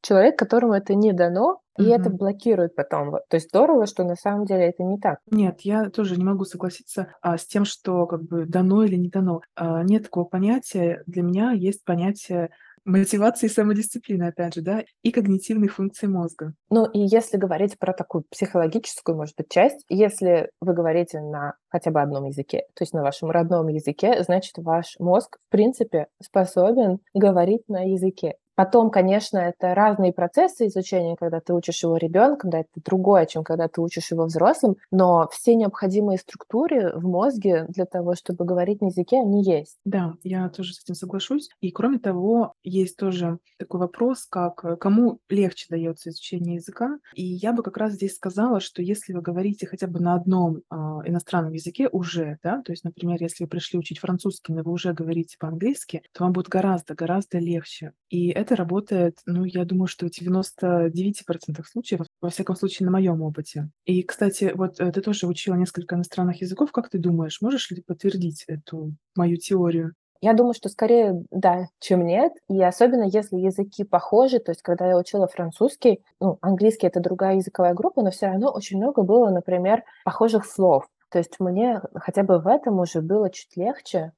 человек, 0.02 0.38
которому 0.38 0.74
это 0.74 0.96
не 0.96 1.14
дано, 1.14 1.60
и 1.78 1.84
mm-hmm. 1.84 1.96
это 1.96 2.10
блокирует 2.10 2.76
потом. 2.76 3.12
То 3.30 3.36
есть 3.36 3.50
здорово, 3.50 3.86
что 3.86 4.04
на 4.04 4.16
самом 4.16 4.46
деле 4.46 4.70
это 4.70 4.84
не 4.84 4.98
так. 4.98 5.20
Нет, 5.30 5.62
я 5.62 5.90
тоже 5.90 6.18
не 6.18 6.24
могу 6.24 6.44
согласиться 6.46 7.14
а, 7.22 7.38
с 7.38 7.46
тем, 7.46 7.66
что 7.66 8.08
как 8.08 8.24
бы 8.24 8.46
дано 8.46 8.84
или 8.84 8.96
не 8.96 9.10
дано. 9.10 9.42
А, 9.56 9.84
нет 9.84 10.04
такого 10.04 10.26
понятия. 10.26 11.04
Для 11.06 11.22
меня 11.22 11.52
есть 11.52 11.86
понятие 11.86 12.50
мотивации 12.88 13.48
и 13.48 13.50
самодисциплины, 13.50 14.24
опять 14.24 14.56
же, 14.56 14.62
да, 14.62 14.84
и 15.04 15.12
когнитивных 15.12 15.76
функций 15.76 16.08
мозга. 16.08 16.54
Ну 16.70 16.86
и 16.86 17.00
если 17.00 17.38
говорить 17.38 17.78
про 17.78 17.94
такую 17.94 18.24
психологическую, 18.30 19.16
может 19.16 19.36
быть, 19.36 19.50
часть, 19.50 19.84
если 19.90 20.50
вы 20.62 20.74
говорите 20.74 21.20
на 21.20 21.54
хотя 21.70 21.92
бы 21.92 22.02
одном 22.02 22.26
языке, 22.26 22.64
то 22.74 22.84
есть 22.84 22.94
на 22.94 23.04
вашем 23.04 23.30
родном 23.30 23.68
языке, 23.68 24.24
значит, 24.24 24.54
ваш 24.58 24.96
мозг, 25.00 25.38
в 25.48 25.52
принципе, 25.52 26.08
способен 26.22 27.00
говорить 27.14 27.68
на 27.68 27.84
языке. 27.84 28.36
Потом, 28.58 28.90
конечно, 28.90 29.38
это 29.38 29.76
разные 29.76 30.12
процессы 30.12 30.66
изучения, 30.66 31.16
когда 31.16 31.40
ты 31.40 31.54
учишь 31.54 31.84
его 31.84 31.96
ребенком, 31.96 32.50
да, 32.50 32.62
это 32.62 32.70
другое, 32.84 33.28
чем 33.28 33.44
когда 33.44 33.68
ты 33.68 33.82
учишь 33.82 34.10
его 34.10 34.26
взрослым, 34.26 34.78
но 34.90 35.30
все 35.32 35.54
необходимые 35.54 36.18
структуры 36.18 36.92
в 36.96 37.04
мозге 37.04 37.68
для 37.70 37.86
того, 37.86 38.16
чтобы 38.16 38.46
говорить 38.46 38.82
на 38.82 38.88
языке, 38.88 39.18
они 39.22 39.44
есть. 39.44 39.78
Да, 39.86 40.16
я 40.24 40.50
тоже 40.50 40.74
с 40.74 40.82
этим 40.84 40.96
соглашусь. 40.96 41.50
И 41.62 41.70
кроме 41.70 42.00
того, 42.00 42.54
есть 42.64 42.98
тоже 42.98 43.38
такой 43.60 43.80
вопрос, 43.80 44.26
как 44.26 44.66
э, 44.66 44.76
кому 44.76 45.20
легче 45.30 45.68
дается 45.70 46.10
изучение 46.10 46.56
языка. 46.56 46.98
И 47.14 47.24
я 47.24 47.54
бы 47.54 47.62
как 47.62 47.78
раз 47.78 47.94
здесь 47.94 48.16
сказала, 48.16 48.60
что 48.60 48.82
если 48.82 49.14
вы 49.14 49.22
говорите 49.22 49.68
хотя 49.68 49.86
бы 49.86 50.00
на 50.00 50.16
одном 50.16 50.58
э, 50.58 50.76
иностранном 51.06 51.54
языке 51.54 51.90
уже, 51.92 52.40
да, 52.42 52.64
то 52.64 52.72
есть, 52.72 52.84
например, 52.84 53.18
если 53.22 53.44
вы 53.44 53.50
пришли 53.50 53.78
учить 53.78 54.00
французский, 54.00 54.54
но 54.54 54.64
вы 54.64 54.72
уже 54.72 54.94
говорите 54.94 55.38
по-английски, 55.40 56.02
то 56.12 56.24
вам 56.24 56.34
будет 56.34 56.48
гораздо-гораздо 56.48 57.38
легче. 57.38 57.94
И 58.10 58.30
это 58.30 58.47
это 58.48 58.56
работает, 58.56 59.18
ну, 59.26 59.44
я 59.44 59.66
думаю, 59.66 59.88
что 59.88 60.08
в 60.08 60.10
99% 60.10 61.64
случаев, 61.66 62.02
во 62.22 62.30
всяком 62.30 62.56
случае, 62.56 62.86
на 62.86 62.92
моем 62.92 63.22
опыте. 63.22 63.70
И, 63.86 64.04
кстати, 64.04 64.52
вот 64.56 64.80
э, 64.80 64.92
ты 64.92 65.02
тоже 65.02 65.28
учила 65.28 65.56
несколько 65.56 65.96
иностранных 65.96 66.42
языков. 66.42 66.72
Как 66.72 66.90
ты 66.90 66.98
думаешь, 66.98 67.42
можешь 67.42 67.70
ли 67.72 67.84
подтвердить 67.86 68.46
эту 68.48 68.94
мою 69.16 69.38
теорию? 69.38 69.94
Я 70.22 70.34
думаю, 70.34 70.54
что 70.54 70.70
скорее 70.70 71.24
да, 71.30 71.68
чем 71.80 72.06
нет. 72.06 72.34
И 72.50 72.62
особенно 72.64 73.04
если 73.04 73.38
языки 73.38 73.84
похожи, 73.84 74.40
то 74.40 74.52
есть 74.52 74.62
когда 74.62 74.88
я 74.88 74.98
учила 74.98 75.28
французский, 75.28 76.02
ну, 76.20 76.38
английский 76.42 76.88
это 76.88 77.00
другая 77.00 77.36
языковая 77.36 77.74
группа, 77.74 78.02
но 78.02 78.10
все 78.10 78.28
равно 78.28 78.52
очень 78.52 78.78
много 78.78 79.04
было, 79.04 79.30
например, 79.30 79.84
похожих 80.06 80.46
слов. 80.46 80.88
То 81.10 81.20
есть 81.20 81.40
мне 81.40 81.82
хотя 81.96 82.24
бы 82.24 82.40
в 82.40 82.48
этом 82.48 82.80
уже 82.80 83.02
было 83.02 83.30
чуть 83.30 83.56
легче, 83.56 84.12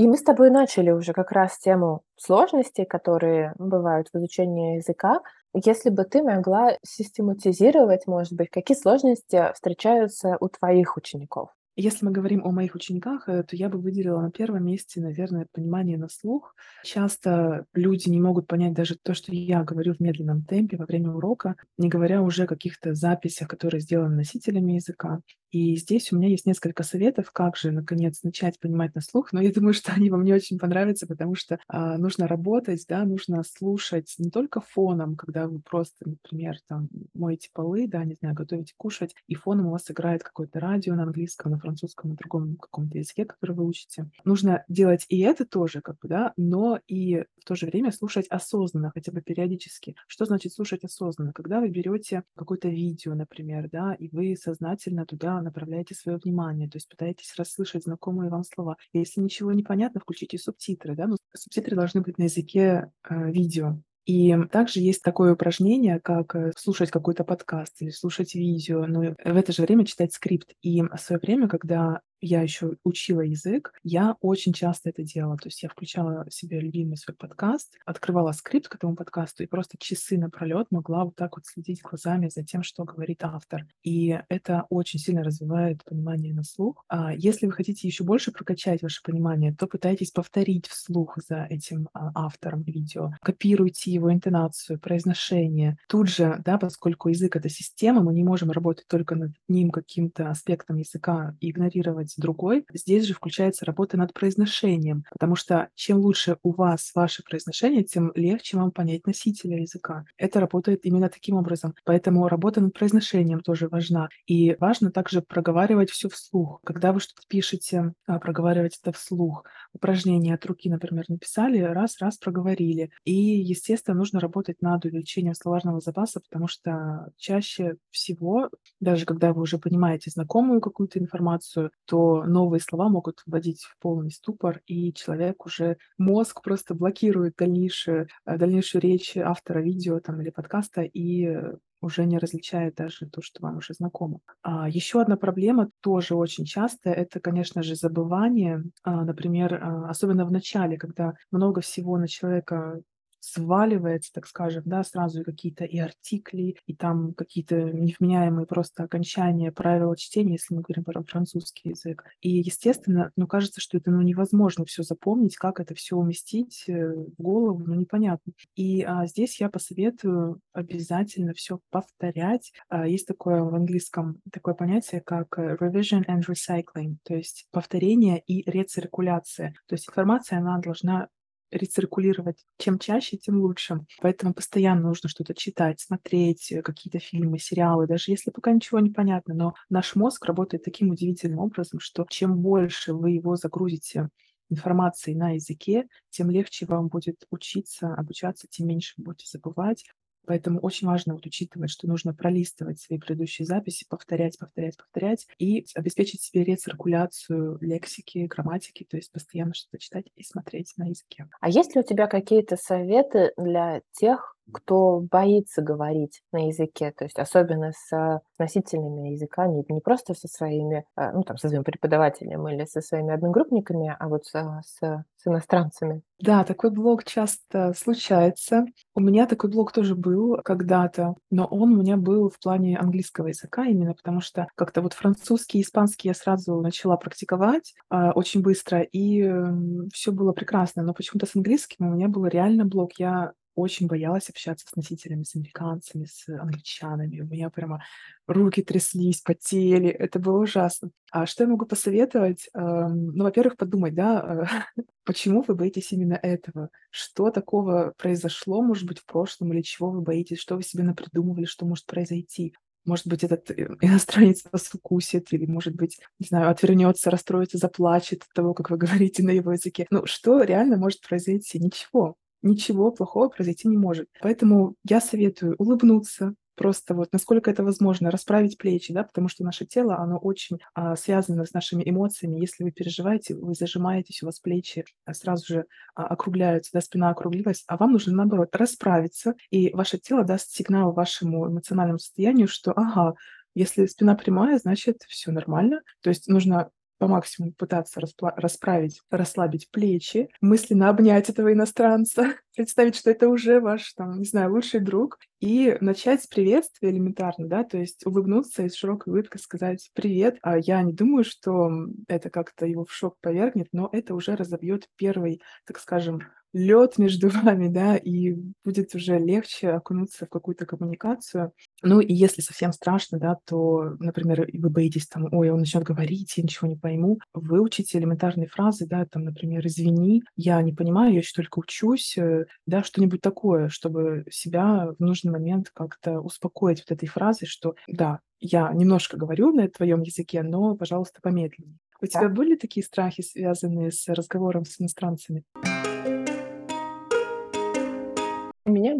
И 0.00 0.06
мы 0.06 0.16
с 0.16 0.22
тобой 0.22 0.48
начали 0.50 0.90
уже 0.92 1.12
как 1.12 1.30
раз 1.30 1.58
тему 1.58 2.00
сложностей, 2.16 2.86
которые 2.86 3.52
бывают 3.58 4.08
в 4.10 4.16
изучении 4.16 4.76
языка. 4.76 5.20
Если 5.52 5.90
бы 5.90 6.04
ты 6.04 6.22
могла 6.22 6.78
систематизировать, 6.82 8.06
может 8.06 8.32
быть, 8.32 8.48
какие 8.48 8.78
сложности 8.78 9.52
встречаются 9.52 10.38
у 10.40 10.48
твоих 10.48 10.96
учеников? 10.96 11.50
Если 11.80 12.04
мы 12.04 12.12
говорим 12.12 12.44
о 12.44 12.50
моих 12.50 12.74
учениках, 12.74 13.26
э, 13.26 13.42
то 13.42 13.56
я 13.56 13.70
бы 13.70 13.78
выделила 13.78 14.20
на 14.20 14.30
первом 14.30 14.66
месте, 14.66 15.00
наверное, 15.00 15.46
понимание 15.50 15.96
на 15.96 16.10
слух. 16.10 16.54
Часто 16.84 17.64
люди 17.72 18.10
не 18.10 18.20
могут 18.20 18.46
понять 18.46 18.74
даже 18.74 18.98
то, 19.02 19.14
что 19.14 19.34
я 19.34 19.64
говорю 19.64 19.94
в 19.94 20.00
медленном 20.00 20.42
темпе 20.44 20.76
во 20.76 20.84
время 20.84 21.10
урока, 21.12 21.56
не 21.78 21.88
говоря 21.88 22.20
уже 22.20 22.42
о 22.42 22.46
каких-то 22.46 22.94
записях, 22.94 23.48
которые 23.48 23.80
сделаны 23.80 24.14
носителями 24.14 24.74
языка. 24.74 25.20
И 25.50 25.74
здесь 25.76 26.12
у 26.12 26.16
меня 26.16 26.28
есть 26.28 26.46
несколько 26.46 26.82
советов, 26.82 27.32
как 27.32 27.56
же, 27.56 27.72
наконец, 27.72 28.22
начать 28.22 28.60
понимать 28.60 28.94
на 28.94 29.00
слух. 29.00 29.32
Но 29.32 29.40
я 29.40 29.52
думаю, 29.52 29.74
что 29.74 29.92
они 29.92 30.10
вам 30.10 30.22
не 30.22 30.32
очень 30.32 30.58
понравятся, 30.58 31.06
потому 31.06 31.34
что 31.34 31.58
а, 31.66 31.98
нужно 31.98 32.28
работать, 32.28 32.84
да, 32.88 33.04
нужно 33.04 33.42
слушать 33.42 34.14
не 34.18 34.30
только 34.30 34.60
фоном, 34.60 35.16
когда 35.16 35.48
вы 35.48 35.60
просто, 35.60 36.08
например, 36.08 36.56
там 36.68 36.88
моете 37.14 37.48
полы, 37.52 37.88
да, 37.88 38.04
не 38.04 38.14
знаю, 38.14 38.34
готовите 38.34 38.74
кушать, 38.76 39.14
и 39.26 39.34
фоном 39.34 39.66
у 39.66 39.70
вас 39.70 39.90
играет 39.90 40.22
какое-то 40.22 40.60
радио 40.60 40.94
на 40.94 41.04
английском, 41.04 41.52
на 41.52 41.58
французском, 41.58 41.69
на 42.08 42.14
другом 42.14 42.56
каком-то 42.56 42.98
языке, 42.98 43.24
который 43.24 43.54
вы 43.54 43.64
учите. 43.64 44.10
Нужно 44.24 44.64
делать 44.68 45.06
и 45.08 45.20
это 45.20 45.44
тоже, 45.44 45.80
как 45.80 45.98
бы, 45.98 46.08
да, 46.08 46.32
но 46.36 46.78
и 46.86 47.24
в 47.40 47.44
то 47.44 47.54
же 47.54 47.66
время 47.66 47.92
слушать 47.92 48.26
осознанно, 48.28 48.90
хотя 48.94 49.12
бы 49.12 49.20
периодически. 49.20 49.96
Что 50.06 50.24
значит 50.24 50.52
слушать 50.52 50.84
осознанно? 50.84 51.32
Когда 51.32 51.60
вы 51.60 51.68
берете 51.68 52.24
какое-то 52.36 52.68
видео, 52.68 53.14
например, 53.14 53.68
да, 53.70 53.94
и 53.94 54.08
вы 54.08 54.36
сознательно 54.36 55.06
туда 55.06 55.40
направляете 55.40 55.94
свое 55.94 56.18
внимание, 56.18 56.68
то 56.68 56.76
есть 56.76 56.88
пытаетесь 56.88 57.34
расслышать 57.36 57.84
знакомые 57.84 58.30
вам 58.30 58.44
слова. 58.44 58.76
Если 58.92 59.20
ничего 59.20 59.52
не 59.52 59.62
понятно, 59.62 60.00
включите 60.00 60.38
субтитры, 60.38 60.94
да, 60.94 61.06
но 61.06 61.16
субтитры 61.34 61.76
должны 61.76 62.00
быть 62.02 62.18
на 62.18 62.24
языке 62.24 62.92
э, 63.08 63.30
видео. 63.30 63.80
И 64.10 64.36
также 64.50 64.80
есть 64.80 65.02
такое 65.02 65.34
упражнение, 65.34 66.00
как 66.00 66.34
э, 66.34 66.50
слушать 66.56 66.90
какой-то 66.90 67.22
подкаст 67.22 67.80
или 67.80 67.90
слушать 67.90 68.34
видео, 68.34 68.84
но 68.84 69.14
в 69.14 69.36
это 69.36 69.52
же 69.52 69.62
время 69.62 69.86
читать 69.86 70.12
скрипт. 70.12 70.50
И 70.62 70.82
в 70.82 70.96
свое 70.98 71.20
время, 71.22 71.46
когда 71.46 72.00
я 72.20 72.42
еще 72.42 72.76
учила 72.84 73.20
язык, 73.20 73.72
я 73.82 74.16
очень 74.20 74.52
часто 74.52 74.90
это 74.90 75.02
делала. 75.02 75.36
То 75.36 75.48
есть 75.48 75.62
я 75.62 75.68
включала 75.68 76.26
себе 76.30 76.60
любимый 76.60 76.96
свой 76.96 77.16
подкаст, 77.16 77.76
открывала 77.84 78.32
скрипт 78.32 78.68
к 78.68 78.74
этому 78.74 78.96
подкасту 78.96 79.42
и 79.42 79.46
просто 79.46 79.76
часы 79.78 80.18
напролет 80.18 80.68
могла 80.70 81.04
вот 81.04 81.16
так 81.16 81.36
вот 81.36 81.46
следить 81.46 81.82
глазами 81.82 82.28
за 82.28 82.44
тем, 82.44 82.62
что 82.62 82.84
говорит 82.84 83.24
автор. 83.24 83.66
И 83.82 84.18
это 84.28 84.66
очень 84.68 84.98
сильно 84.98 85.22
развивает 85.22 85.84
понимание 85.84 86.34
на 86.34 86.44
слух. 86.44 86.84
А 86.88 87.14
если 87.14 87.46
вы 87.46 87.52
хотите 87.52 87.86
еще 87.88 88.04
больше 88.04 88.32
прокачать 88.32 88.82
ваше 88.82 89.02
понимание, 89.02 89.54
то 89.54 89.66
пытайтесь 89.66 90.10
повторить 90.10 90.66
вслух 90.66 91.18
за 91.28 91.46
этим 91.48 91.88
а, 91.92 92.10
автором 92.14 92.62
видео. 92.62 93.12
Копируйте 93.22 93.90
его 93.90 94.12
интонацию, 94.12 94.78
произношение. 94.78 95.76
Тут 95.88 96.08
же, 96.08 96.40
да, 96.44 96.58
поскольку 96.58 97.08
язык— 97.08 97.36
это 97.36 97.48
система, 97.48 98.02
мы 98.02 98.12
не 98.14 98.24
можем 98.24 98.50
работать 98.50 98.86
только 98.88 99.14
над 99.14 99.32
ним 99.48 99.70
каким-то 99.70 100.30
аспектом 100.30 100.76
языка 100.76 101.36
и 101.40 101.50
игнорировать 101.50 102.09
делать 102.10 102.30
другой. 102.30 102.66
Здесь 102.72 103.04
же 103.04 103.14
включается 103.14 103.64
работа 103.64 103.96
над 103.96 104.12
произношением, 104.12 105.04
потому 105.10 105.36
что 105.36 105.68
чем 105.74 105.98
лучше 105.98 106.36
у 106.42 106.52
вас 106.52 106.90
ваше 106.94 107.22
произношение, 107.22 107.84
тем 107.84 108.12
легче 108.14 108.56
вам 108.56 108.70
понять 108.70 109.06
носителя 109.06 109.60
языка. 109.60 110.04
Это 110.16 110.40
работает 110.40 110.84
именно 110.84 111.08
таким 111.08 111.36
образом. 111.36 111.74
Поэтому 111.84 112.28
работа 112.28 112.60
над 112.60 112.74
произношением 112.74 113.40
тоже 113.40 113.68
важна. 113.68 114.08
И 114.26 114.56
важно 114.60 114.90
также 114.90 115.22
проговаривать 115.22 115.90
все 115.90 116.08
вслух. 116.08 116.60
Когда 116.64 116.92
вы 116.92 117.00
что-то 117.00 117.22
пишете, 117.28 117.92
а, 118.06 118.18
проговаривать 118.18 118.78
это 118.82 118.92
вслух. 118.96 119.44
Упражнение 119.72 120.34
от 120.34 120.44
руки, 120.46 120.68
например, 120.68 121.04
написали, 121.08 121.60
раз-раз 121.60 122.18
проговорили. 122.18 122.90
И, 123.04 123.12
естественно, 123.12 123.96
нужно 123.96 124.20
работать 124.20 124.62
над 124.62 124.84
увеличением 124.84 125.34
словарного 125.34 125.80
запаса, 125.80 126.20
потому 126.20 126.48
что 126.48 127.12
чаще 127.16 127.76
всего, 127.90 128.50
даже 128.80 129.04
когда 129.04 129.32
вы 129.32 129.42
уже 129.42 129.58
понимаете 129.58 130.10
знакомую 130.10 130.60
какую-то 130.60 130.98
информацию, 130.98 131.70
то 131.86 131.99
новые 132.24 132.60
слова 132.60 132.88
могут 132.88 133.22
вводить 133.26 133.62
в 133.62 133.76
полный 133.78 134.10
ступор, 134.10 134.60
и 134.66 134.92
человек 134.92 135.46
уже, 135.46 135.76
мозг 135.98 136.42
просто 136.42 136.74
блокирует 136.74 137.34
дальнейшую, 137.36 138.08
э, 138.26 138.36
дальнейшую 138.36 138.82
речь 138.82 139.16
автора 139.16 139.60
видео 139.60 140.00
там, 140.00 140.20
или 140.20 140.30
подкаста 140.30 140.82
и 140.82 141.36
уже 141.80 142.04
не 142.04 142.18
различает 142.18 142.74
даже 142.74 143.08
то, 143.08 143.22
что 143.22 143.42
вам 143.42 143.58
уже 143.58 143.74
знакомо. 143.74 144.20
А, 144.42 144.68
еще 144.68 145.00
одна 145.00 145.16
проблема 145.16 145.70
тоже 145.80 146.14
очень 146.14 146.44
часто 146.44 146.90
это, 146.90 147.20
конечно 147.20 147.62
же, 147.62 147.74
забывание. 147.74 148.62
А, 148.82 149.04
например, 149.04 149.54
а, 149.54 149.88
особенно 149.88 150.26
в 150.26 150.32
начале, 150.32 150.76
когда 150.76 151.14
много 151.30 151.60
всего 151.60 151.96
на 151.96 152.06
человека 152.08 152.82
сваливается, 153.20 154.12
так 154.12 154.26
скажем, 154.26 154.62
да, 154.66 154.82
сразу 154.82 155.22
какие-то 155.24 155.64
и 155.64 155.78
артикли, 155.78 156.56
и 156.66 156.74
там 156.74 157.14
какие-то 157.14 157.56
невменяемые 157.56 158.46
просто 158.46 158.84
окончания 158.84 159.52
правила 159.52 159.96
чтения, 159.96 160.32
если 160.32 160.54
мы 160.54 160.62
говорим 160.62 160.84
про 160.84 161.02
французский 161.02 161.70
язык. 161.70 162.04
И, 162.20 162.30
естественно, 162.30 163.12
ну, 163.16 163.26
кажется, 163.26 163.60
что 163.60 163.76
это 163.76 163.90
ну, 163.90 164.02
невозможно 164.02 164.64
все 164.64 164.82
запомнить, 164.82 165.36
как 165.36 165.60
это 165.60 165.74
все 165.74 165.96
уместить 165.96 166.64
э, 166.66 166.94
в 166.94 167.22
голову, 167.22 167.62
ну, 167.66 167.74
непонятно. 167.74 168.32
И 168.56 168.82
а, 168.82 169.06
здесь 169.06 169.40
я 169.40 169.48
посоветую 169.48 170.40
обязательно 170.52 171.34
все 171.34 171.60
повторять. 171.70 172.52
А, 172.68 172.86
есть 172.86 173.06
такое 173.06 173.42
в 173.42 173.54
английском 173.54 174.20
такое 174.32 174.54
понятие, 174.54 175.00
как 175.00 175.38
э, 175.38 175.56
revision 175.56 176.04
and 176.06 176.22
recycling, 176.26 176.96
то 177.02 177.14
есть 177.14 177.46
повторение 177.50 178.22
и 178.26 178.48
рециркуляция. 178.50 179.54
То 179.66 179.74
есть 179.74 179.88
информация, 179.88 180.38
она 180.38 180.58
должна 180.58 181.08
рециркулировать. 181.50 182.44
Чем 182.58 182.78
чаще, 182.78 183.16
тем 183.16 183.40
лучше. 183.40 183.84
Поэтому 184.00 184.34
постоянно 184.34 184.88
нужно 184.88 185.08
что-то 185.08 185.34
читать, 185.34 185.80
смотреть 185.80 186.52
э, 186.52 186.62
какие-то 186.62 186.98
фильмы, 186.98 187.38
сериалы, 187.38 187.86
даже 187.86 188.10
если 188.10 188.30
пока 188.30 188.52
ничего 188.52 188.80
не 188.80 188.90
понятно. 188.90 189.34
Но 189.34 189.54
наш 189.68 189.94
мозг 189.96 190.24
работает 190.26 190.64
таким 190.64 190.90
удивительным 190.90 191.38
образом, 191.40 191.80
что 191.80 192.06
чем 192.08 192.38
больше 192.38 192.92
вы 192.94 193.10
его 193.12 193.36
загрузите 193.36 194.08
информацией 194.48 195.16
на 195.16 195.32
языке, 195.32 195.86
тем 196.10 196.30
легче 196.30 196.66
вам 196.66 196.88
будет 196.88 197.24
учиться, 197.30 197.94
обучаться, 197.94 198.46
тем 198.50 198.66
меньше 198.66 198.94
будете 198.96 199.26
забывать. 199.30 199.84
Поэтому 200.26 200.60
очень 200.60 200.86
важно 200.86 201.14
вот 201.14 201.26
учитывать, 201.26 201.70
что 201.70 201.88
нужно 201.88 202.14
пролистывать 202.14 202.80
свои 202.80 202.98
предыдущие 202.98 203.46
записи, 203.46 203.86
повторять, 203.88 204.38
повторять, 204.38 204.76
повторять 204.76 205.26
и 205.38 205.66
обеспечить 205.74 206.22
себе 206.22 206.44
рециркуляцию 206.44 207.58
лексики, 207.60 208.26
грамматики, 208.26 208.84
то 208.88 208.96
есть 208.96 209.12
постоянно 209.12 209.54
что-то 209.54 209.78
читать 209.78 210.06
и 210.16 210.22
смотреть 210.22 210.72
на 210.76 210.88
языке. 210.88 211.28
А 211.40 211.48
есть 211.48 211.74
ли 211.74 211.80
у 211.80 211.84
тебя 211.84 212.06
какие-то 212.06 212.56
советы 212.56 213.32
для 213.36 213.82
тех, 213.92 214.36
кто 214.50 215.00
боится 215.00 215.62
говорить 215.62 216.22
на 216.32 216.48
языке, 216.48 216.92
то 216.96 217.04
есть 217.04 217.18
особенно 217.18 217.72
с 217.72 218.20
носителями 218.38 219.10
языка, 219.10 219.46
не, 219.46 219.64
не 219.68 219.80
просто 219.80 220.14
со 220.14 220.28
своими, 220.28 220.84
э, 220.96 221.12
ну, 221.12 221.22
там, 221.22 221.36
со 221.36 221.48
своим 221.48 221.64
преподавателем 221.64 222.48
или 222.48 222.64
со 222.64 222.80
своими 222.80 223.14
одногруппниками, 223.14 223.94
а 223.98 224.08
вот 224.08 224.24
с, 224.24 224.32
с, 224.32 224.78
с 224.80 225.26
иностранцами. 225.26 226.02
Да, 226.18 226.44
такой 226.44 226.70
блог 226.70 227.04
часто 227.04 227.72
случается. 227.74 228.66
У 228.94 229.00
меня 229.00 229.26
такой 229.26 229.50
блог 229.50 229.72
тоже 229.72 229.94
был 229.94 230.38
когда-то, 230.44 231.14
но 231.30 231.46
он 231.46 231.72
у 231.72 231.76
меня 231.80 231.96
был 231.96 232.28
в 232.28 232.38
плане 232.38 232.78
английского 232.78 233.28
языка 233.28 233.64
именно 233.64 233.94
потому, 233.94 234.20
что 234.20 234.46
как-то 234.54 234.82
вот 234.82 234.92
французский 234.92 235.62
испанский 235.62 236.08
я 236.08 236.14
сразу 236.14 236.60
начала 236.60 236.96
практиковать 236.96 237.74
э, 237.90 238.10
очень 238.10 238.42
быстро, 238.42 238.80
и 238.80 239.22
э, 239.22 239.46
все 239.92 240.12
было 240.12 240.32
прекрасно. 240.32 240.82
Но 240.82 240.92
почему-то 240.92 241.26
с 241.26 241.36
английским 241.36 241.86
у 241.86 241.94
меня 241.94 242.08
был 242.08 242.26
реально 242.26 242.64
блог. 242.66 242.92
Я 242.98 243.32
очень 243.54 243.86
боялась 243.86 244.28
общаться 244.28 244.66
с 244.68 244.76
носителями, 244.76 245.24
с 245.24 245.34
американцами, 245.34 246.04
с 246.04 246.28
англичанами. 246.28 247.20
У 247.20 247.26
меня 247.26 247.50
прямо 247.50 247.82
руки 248.26 248.62
тряслись, 248.62 249.20
потели. 249.20 249.88
Это 249.88 250.18
было 250.18 250.38
ужасно. 250.38 250.90
А 251.10 251.26
что 251.26 251.44
я 251.44 251.50
могу 251.50 251.66
посоветовать? 251.66 252.48
Эм, 252.54 253.08
ну, 253.08 253.24
во-первых, 253.24 253.56
подумать, 253.56 253.94
да, 253.94 254.48
почему 255.04 255.42
вы 255.42 255.54
боитесь 255.54 255.92
именно 255.92 256.14
этого? 256.14 256.70
Что 256.90 257.30
такого 257.30 257.94
произошло, 257.96 258.62
может 258.62 258.86
быть, 258.86 259.00
в 259.00 259.06
прошлом, 259.06 259.52
или 259.52 259.62
чего 259.62 259.90
вы 259.90 260.00
боитесь? 260.00 260.38
Что 260.38 260.56
вы 260.56 260.62
себе 260.62 260.84
напридумывали, 260.84 261.44
что 261.44 261.66
может 261.66 261.86
произойти? 261.86 262.54
Может 262.84 263.08
быть, 263.08 263.24
этот 263.24 263.50
э, 263.50 263.68
иностранец 263.80 264.44
вас 264.50 264.72
укусит, 264.72 265.32
или, 265.32 265.46
может 265.46 265.74
быть, 265.74 265.98
не 266.18 266.26
знаю, 266.26 266.50
отвернется, 266.50 267.10
расстроится, 267.10 267.58
заплачет 267.58 268.22
от 268.22 268.32
того, 268.32 268.54
как 268.54 268.70
вы 268.70 268.76
говорите 268.78 269.22
на 269.22 269.30
его 269.30 269.52
языке. 269.52 269.86
Ну, 269.90 270.06
что 270.06 270.42
реально 270.42 270.76
может 270.76 271.00
произойти? 271.00 271.58
Ничего 271.58 272.16
ничего 272.42 272.90
плохого 272.90 273.28
произойти 273.28 273.68
не 273.68 273.76
может. 273.76 274.08
Поэтому 274.20 274.74
я 274.84 275.00
советую 275.00 275.54
улыбнуться, 275.58 276.34
просто 276.60 276.94
вот 276.94 277.08
насколько 277.12 277.50
это 277.50 277.64
возможно, 277.64 278.10
расправить 278.10 278.58
плечи, 278.58 278.92
да, 278.92 279.02
потому 279.02 279.28
что 279.28 279.44
наше 279.44 279.64
тело, 279.64 279.96
оно 279.96 280.18
очень 280.18 280.58
а, 280.74 280.94
связано 280.94 281.46
с 281.46 281.54
нашими 281.54 281.82
эмоциями. 281.88 282.38
Если 282.38 282.64
вы 282.64 282.70
переживаете, 282.70 283.34
вы 283.34 283.54
зажимаетесь, 283.54 284.22
у 284.22 284.26
вас 284.26 284.40
плечи 284.40 284.84
а, 285.06 285.14
сразу 285.14 285.46
же 285.46 285.64
а, 285.94 286.06
округляются, 286.08 286.72
да, 286.74 286.82
спина 286.82 287.08
округлилась, 287.08 287.64
а 287.66 287.78
вам 287.78 287.92
нужно, 287.92 288.14
наоборот, 288.14 288.54
расправиться, 288.54 289.34
и 289.50 289.70
ваше 289.72 289.96
тело 289.96 290.22
даст 290.22 290.50
сигнал 290.50 290.92
вашему 290.92 291.48
эмоциональному 291.48 291.98
состоянию, 291.98 292.46
что, 292.46 292.72
ага, 292.76 293.14
если 293.54 293.86
спина 293.86 294.14
прямая, 294.14 294.58
значит, 294.58 295.02
все 295.08 295.32
нормально. 295.32 295.80
То 296.02 296.10
есть 296.10 296.28
нужно 296.28 296.70
по 297.00 297.08
максимуму 297.08 297.54
пытаться 297.54 297.98
распла- 297.98 298.34
расправить, 298.36 299.00
расслабить 299.10 299.70
плечи, 299.70 300.28
мысленно 300.42 300.90
обнять 300.90 301.30
этого 301.30 301.50
иностранца, 301.52 302.34
представить, 302.54 302.94
что 302.94 303.10
это 303.10 303.28
уже 303.30 303.58
ваш, 303.58 303.94
там, 303.94 304.18
не 304.18 304.26
знаю, 304.26 304.52
лучший 304.52 304.80
друг, 304.80 305.18
и 305.40 305.78
начать 305.80 306.22
с 306.22 306.26
приветствия 306.26 306.90
элементарно, 306.90 307.48
да, 307.48 307.64
то 307.64 307.78
есть 307.78 308.04
улыбнуться 308.04 308.64
и 308.64 308.68
с 308.68 308.74
широкой 308.74 309.14
улыбкой 309.14 309.40
сказать 309.40 309.90
«Привет». 309.94 310.38
А 310.42 310.58
я 310.58 310.82
не 310.82 310.92
думаю, 310.92 311.24
что 311.24 311.70
это 312.06 312.28
как-то 312.28 312.66
его 312.66 312.84
в 312.84 312.92
шок 312.92 313.16
повергнет, 313.22 313.68
но 313.72 313.88
это 313.90 314.14
уже 314.14 314.36
разобьет 314.36 314.86
первый, 314.96 315.40
так 315.64 315.78
скажем, 315.78 316.20
лед 316.52 316.98
между 316.98 317.28
вами, 317.44 317.68
да, 317.68 317.96
и 317.96 318.34
будет 318.64 318.94
уже 318.94 319.18
легче 319.18 319.70
окунуться 319.70 320.26
в 320.26 320.28
какую-то 320.28 320.66
коммуникацию. 320.66 321.52
Ну 321.82 322.00
и 322.00 322.12
если 322.12 322.42
совсем 322.42 322.72
страшно, 322.72 323.18
да, 323.18 323.36
то, 323.46 323.96
например, 323.98 324.48
вы 324.52 324.70
боитесь 324.70 325.06
там, 325.06 325.32
ой, 325.32 325.50
он 325.50 325.60
начнет 325.60 325.82
говорить, 325.82 326.36
я 326.36 326.42
ничего 326.42 326.68
не 326.68 326.76
пойму, 326.76 327.18
выучите 327.32 327.98
элементарные 327.98 328.48
фразы, 328.48 328.86
да, 328.86 329.06
там, 329.06 329.24
например, 329.24 329.66
извини, 329.66 330.22
я 330.36 330.60
не 330.62 330.72
понимаю, 330.72 331.12
я 331.12 331.18
еще 331.18 331.32
только 331.34 331.58
учусь, 331.58 332.16
э, 332.18 332.46
да, 332.66 332.82
что-нибудь 332.82 333.20
такое, 333.20 333.68
чтобы 333.68 334.24
себя 334.30 334.88
в 334.98 335.00
нужный 335.00 335.32
момент 335.32 335.70
как-то 335.72 336.20
успокоить 336.20 336.80
вот 336.80 336.96
этой 336.96 337.06
фразой, 337.08 337.46
что 337.46 337.74
да, 337.88 338.20
я 338.40 338.72
немножко 338.72 339.16
говорю 339.16 339.52
на 339.52 339.68
твоем 339.68 340.02
языке, 340.02 340.42
но, 340.42 340.74
пожалуйста, 340.74 341.20
помедленнее. 341.22 341.78
У 342.02 342.06
тебя 342.06 342.30
были 342.30 342.56
такие 342.56 342.84
страхи, 342.84 343.20
связанные 343.22 343.92
с 343.92 344.08
разговором 344.08 344.64
с 344.64 344.80
иностранцами? 344.80 345.44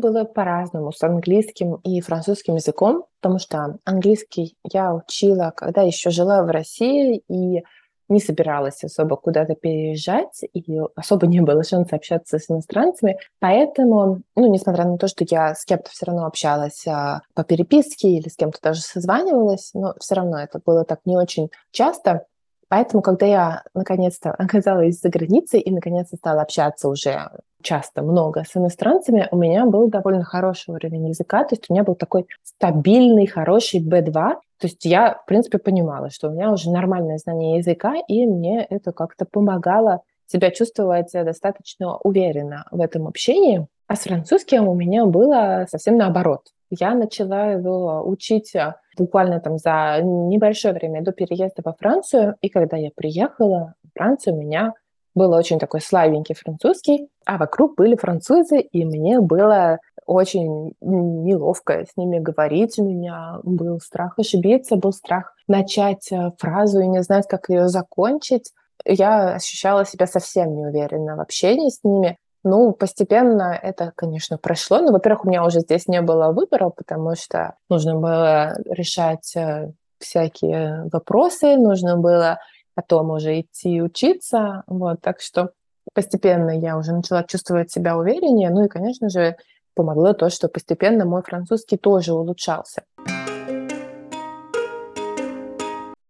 Было 0.00 0.24
по-разному 0.24 0.92
с 0.92 1.02
английским 1.02 1.76
и 1.76 2.00
французским 2.00 2.56
языком, 2.56 3.04
потому 3.20 3.38
что 3.38 3.78
английский 3.84 4.56
я 4.64 4.94
учила, 4.94 5.52
когда 5.54 5.82
еще 5.82 6.10
жила 6.10 6.42
в 6.42 6.50
России 6.50 7.22
и 7.28 7.62
не 8.10 8.20
собиралась 8.20 8.82
особо 8.82 9.16
куда-то 9.16 9.54
переезжать, 9.54 10.42
и 10.52 10.80
особо 10.96 11.28
не 11.28 11.40
было 11.40 11.62
шанса 11.62 11.96
общаться 11.96 12.38
с 12.38 12.50
иностранцами. 12.50 13.18
Поэтому, 13.38 14.22
ну, 14.34 14.52
несмотря 14.52 14.84
на 14.84 14.98
то, 14.98 15.06
что 15.06 15.24
я 15.28 15.54
с 15.54 15.64
кем-то 15.64 15.90
все 15.90 16.06
равно 16.06 16.26
общалась 16.26 16.86
а, 16.88 17.22
по 17.34 17.44
переписке 17.44 18.08
или 18.08 18.28
с 18.28 18.36
кем-то 18.36 18.58
даже 18.60 18.80
созванивалась, 18.80 19.70
но 19.74 19.94
все 20.00 20.16
равно 20.16 20.40
это 20.40 20.60
было 20.64 20.84
так 20.84 21.00
не 21.04 21.16
очень 21.16 21.50
часто. 21.70 22.26
Поэтому, 22.68 23.02
когда 23.02 23.26
я 23.26 23.62
наконец-то 23.74 24.30
оказалась 24.32 25.00
за 25.00 25.08
границей 25.08 25.60
и 25.60 25.70
наконец-то 25.70 26.16
стала 26.16 26.42
общаться 26.42 26.88
уже 26.88 27.30
часто, 27.62 28.03
много 28.03 28.44
с 28.44 28.57
иностранцами, 28.57 29.29
у 29.31 29.37
меня 29.37 29.66
был 29.66 29.88
довольно 29.88 30.25
хороший 30.25 30.75
уровень 30.75 31.09
языка, 31.09 31.44
то 31.44 31.55
есть 31.55 31.66
у 31.68 31.73
меня 31.73 31.85
был 31.85 31.94
такой 31.94 32.27
стабильный, 32.42 33.27
хороший 33.27 33.81
B2, 33.81 34.12
то 34.12 34.66
есть 34.66 34.85
я, 34.85 35.14
в 35.14 35.27
принципе, 35.27 35.59
понимала, 35.59 36.11
что 36.11 36.29
у 36.29 36.33
меня 36.33 36.53
уже 36.53 36.70
нормальное 36.70 37.18
знание 37.18 37.59
языка, 37.59 37.94
и 38.09 38.27
мне 38.27 38.66
это 38.68 38.92
как-то 38.92 39.25
помогало 39.25 40.03
себя 40.27 40.51
чувствовать 40.51 41.11
достаточно 41.12 41.96
уверенно 41.96 42.66
в 42.70 42.81
этом 42.81 43.09
общении. 43.09 43.66
А 43.88 43.96
с 43.96 44.01
французским 44.01 44.68
у 44.68 44.75
меня 44.75 45.07
было 45.07 45.66
совсем 45.68 45.96
наоборот. 45.96 46.42
Я 46.70 46.94
начала 46.94 47.46
его 47.46 48.03
учить 48.07 48.55
буквально 48.96 49.40
там 49.40 49.59
за 49.59 50.01
небольшое 50.03 50.75
время 50.75 51.03
до 51.03 51.11
переезда 51.11 51.62
во 51.64 51.73
Францию. 51.73 52.37
И 52.42 52.49
когда 52.49 52.77
я 52.77 52.90
приехала 52.94 53.75
в 53.83 53.99
Францию, 53.99 54.37
у 54.37 54.40
меня 54.40 54.75
был 55.20 55.33
очень 55.33 55.59
такой 55.59 55.83
слабенький 55.83 56.35
французский, 56.35 57.11
а 57.26 57.37
вокруг 57.37 57.76
были 57.76 57.94
французы, 57.94 58.59
и 58.59 58.87
мне 58.87 59.20
было 59.20 59.78
очень 60.06 60.72
неловко 60.80 61.85
с 61.85 61.94
ними 61.98 62.18
говорить. 62.18 62.78
У 62.78 62.85
меня 62.85 63.38
был 63.42 63.80
страх 63.80 64.18
ошибиться, 64.18 64.76
был 64.76 64.94
страх 64.94 65.35
начать 65.46 66.11
э, 66.11 66.30
фразу 66.38 66.80
и 66.80 66.87
не 66.87 67.02
знать, 67.02 67.26
как 67.28 67.50
ее 67.50 67.68
закончить. 67.68 68.50
Я 68.87 69.35
ощущала 69.35 69.85
себя 69.85 70.06
совсем 70.06 70.56
неуверенно 70.56 71.16
в 71.16 71.20
общении 71.20 71.68
с 71.68 71.85
ними. 71.85 72.16
Ну, 72.42 72.72
постепенно 72.72 73.52
это, 73.62 73.92
конечно, 73.94 74.38
прошло. 74.38 74.80
Но, 74.80 74.90
во-первых, 74.90 75.26
у 75.26 75.28
меня 75.28 75.44
уже 75.44 75.61
здесь 75.61 75.87
не 75.87 76.00
было 76.00 76.33
выбора, 76.33 76.70
потому 76.70 77.14
что 77.14 77.56
нужно 77.68 77.94
было 77.96 78.56
решать 78.64 79.37
э, 79.37 79.70
всякие 79.98 80.88
вопросы, 80.90 81.56
нужно 81.56 81.98
было 81.98 82.38
потом 82.80 83.10
уже 83.10 83.40
идти 83.40 83.82
учиться. 83.82 84.62
Вот, 84.66 85.00
так 85.02 85.20
что 85.20 85.50
постепенно 85.92 86.50
я 86.50 86.78
уже 86.78 86.92
начала 86.92 87.22
чувствовать 87.24 87.70
себя 87.70 87.96
увереннее. 87.96 88.50
Ну 88.50 88.64
и, 88.64 88.68
конечно 88.68 89.10
же, 89.10 89.36
помогло 89.74 90.14
то, 90.14 90.30
что 90.30 90.48
постепенно 90.48 91.04
мой 91.04 91.22
французский 91.22 91.76
тоже 91.76 92.14
улучшался. 92.14 92.82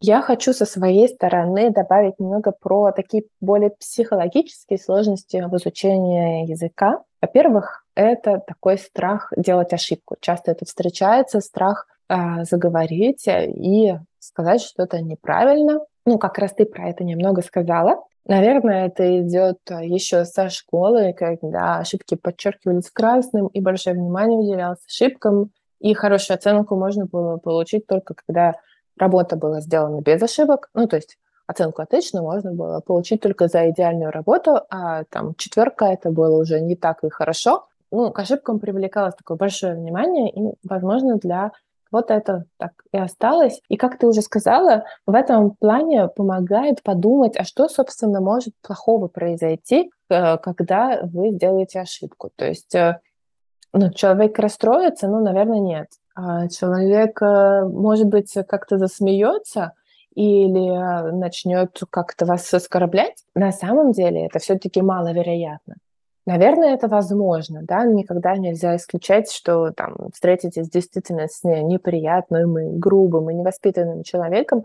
Я 0.02 0.22
хочу 0.22 0.52
со 0.52 0.64
своей 0.64 1.08
стороны 1.08 1.70
добавить 1.70 2.18
немного 2.18 2.52
про 2.52 2.92
такие 2.92 3.24
более 3.40 3.70
психологические 3.70 4.78
сложности 4.78 5.44
в 5.46 5.54
изучении 5.56 6.48
языка. 6.48 7.02
Во-первых, 7.20 7.84
это 7.94 8.40
такой 8.46 8.78
страх 8.78 9.32
делать 9.36 9.72
ошибку. 9.72 10.16
Часто 10.20 10.52
это 10.52 10.64
встречается, 10.64 11.40
страх 11.40 11.86
э, 12.08 12.44
заговорить 12.44 13.26
и 13.26 13.94
сказать 14.20 14.62
что-то 14.62 15.02
неправильно. 15.02 15.80
Ну, 16.06 16.18
как 16.18 16.38
раз 16.38 16.52
ты 16.54 16.64
про 16.64 16.88
это 16.88 17.04
немного 17.04 17.42
сказала. 17.42 18.02
Наверное, 18.26 18.86
это 18.86 19.20
идет 19.20 19.58
еще 19.68 20.24
со 20.24 20.48
школы, 20.50 21.12
когда 21.12 21.78
ошибки 21.78 22.14
подчеркивались 22.14 22.90
красным, 22.90 23.48
и 23.48 23.60
большое 23.60 23.96
внимание 23.96 24.38
уделялось 24.38 24.84
ошибкам, 24.86 25.50
и 25.80 25.94
хорошую 25.94 26.36
оценку 26.36 26.76
можно 26.76 27.06
было 27.06 27.38
получить 27.38 27.86
только 27.86 28.14
когда 28.14 28.54
работа 28.98 29.36
была 29.36 29.60
сделана 29.60 30.00
без 30.00 30.22
ошибок, 30.22 30.68
ну, 30.74 30.86
то 30.86 30.96
есть 30.96 31.16
оценку 31.46 31.82
отлично 31.82 32.22
можно 32.22 32.52
было 32.52 32.80
получить 32.80 33.20
только 33.20 33.48
за 33.48 33.70
идеальную 33.70 34.10
работу, 34.10 34.60
а 34.70 35.04
там 35.04 35.34
четверка 35.36 35.86
это 35.86 36.10
было 36.10 36.36
уже 36.36 36.60
не 36.60 36.76
так 36.76 37.02
и 37.02 37.08
хорошо. 37.08 37.66
Ну, 37.90 38.12
к 38.12 38.18
ошибкам 38.20 38.60
привлекалось 38.60 39.16
такое 39.16 39.36
большое 39.36 39.74
внимание, 39.74 40.30
и, 40.30 40.54
возможно, 40.62 41.16
для 41.16 41.50
вот 41.90 42.10
это 42.10 42.44
так 42.58 42.72
и 42.92 42.98
осталось. 42.98 43.60
И 43.68 43.76
как 43.76 43.98
ты 43.98 44.06
уже 44.06 44.22
сказала, 44.22 44.84
в 45.06 45.14
этом 45.14 45.52
плане 45.52 46.08
помогает 46.08 46.82
подумать, 46.82 47.36
а 47.36 47.44
что, 47.44 47.68
собственно, 47.68 48.20
может 48.20 48.54
плохого 48.62 49.08
произойти, 49.08 49.90
э, 50.08 50.38
когда 50.38 51.00
вы 51.02 51.30
сделаете 51.30 51.80
ошибку. 51.80 52.30
То 52.36 52.46
есть 52.46 52.74
э, 52.74 53.00
Ну, 53.72 53.90
человек 53.92 54.38
расстроится, 54.38 55.08
ну, 55.08 55.20
наверное, 55.22 55.60
нет. 55.60 55.88
А 56.14 56.48
человек, 56.48 57.22
э, 57.22 57.64
может 57.64 58.06
быть, 58.06 58.32
как-то 58.48 58.78
засмеется, 58.78 59.72
или 60.14 61.12
начнет 61.12 61.80
как-то 61.88 62.26
вас 62.26 62.52
оскорблять, 62.52 63.24
на 63.34 63.52
самом 63.52 63.92
деле 63.92 64.26
это 64.26 64.40
все-таки 64.40 64.82
маловероятно. 64.82 65.76
Наверное, 66.30 66.74
это 66.74 66.86
возможно, 66.86 67.62
да, 67.64 67.84
никогда 67.84 68.36
нельзя 68.36 68.76
исключать, 68.76 69.32
что 69.32 69.72
там 69.72 69.96
встретитесь 70.14 70.70
действительно 70.70 71.26
с 71.26 71.42
неприятным 71.42 72.56
и 72.56 72.78
грубым 72.78 73.30
и 73.30 73.34
невоспитанным 73.34 74.04
человеком, 74.04 74.64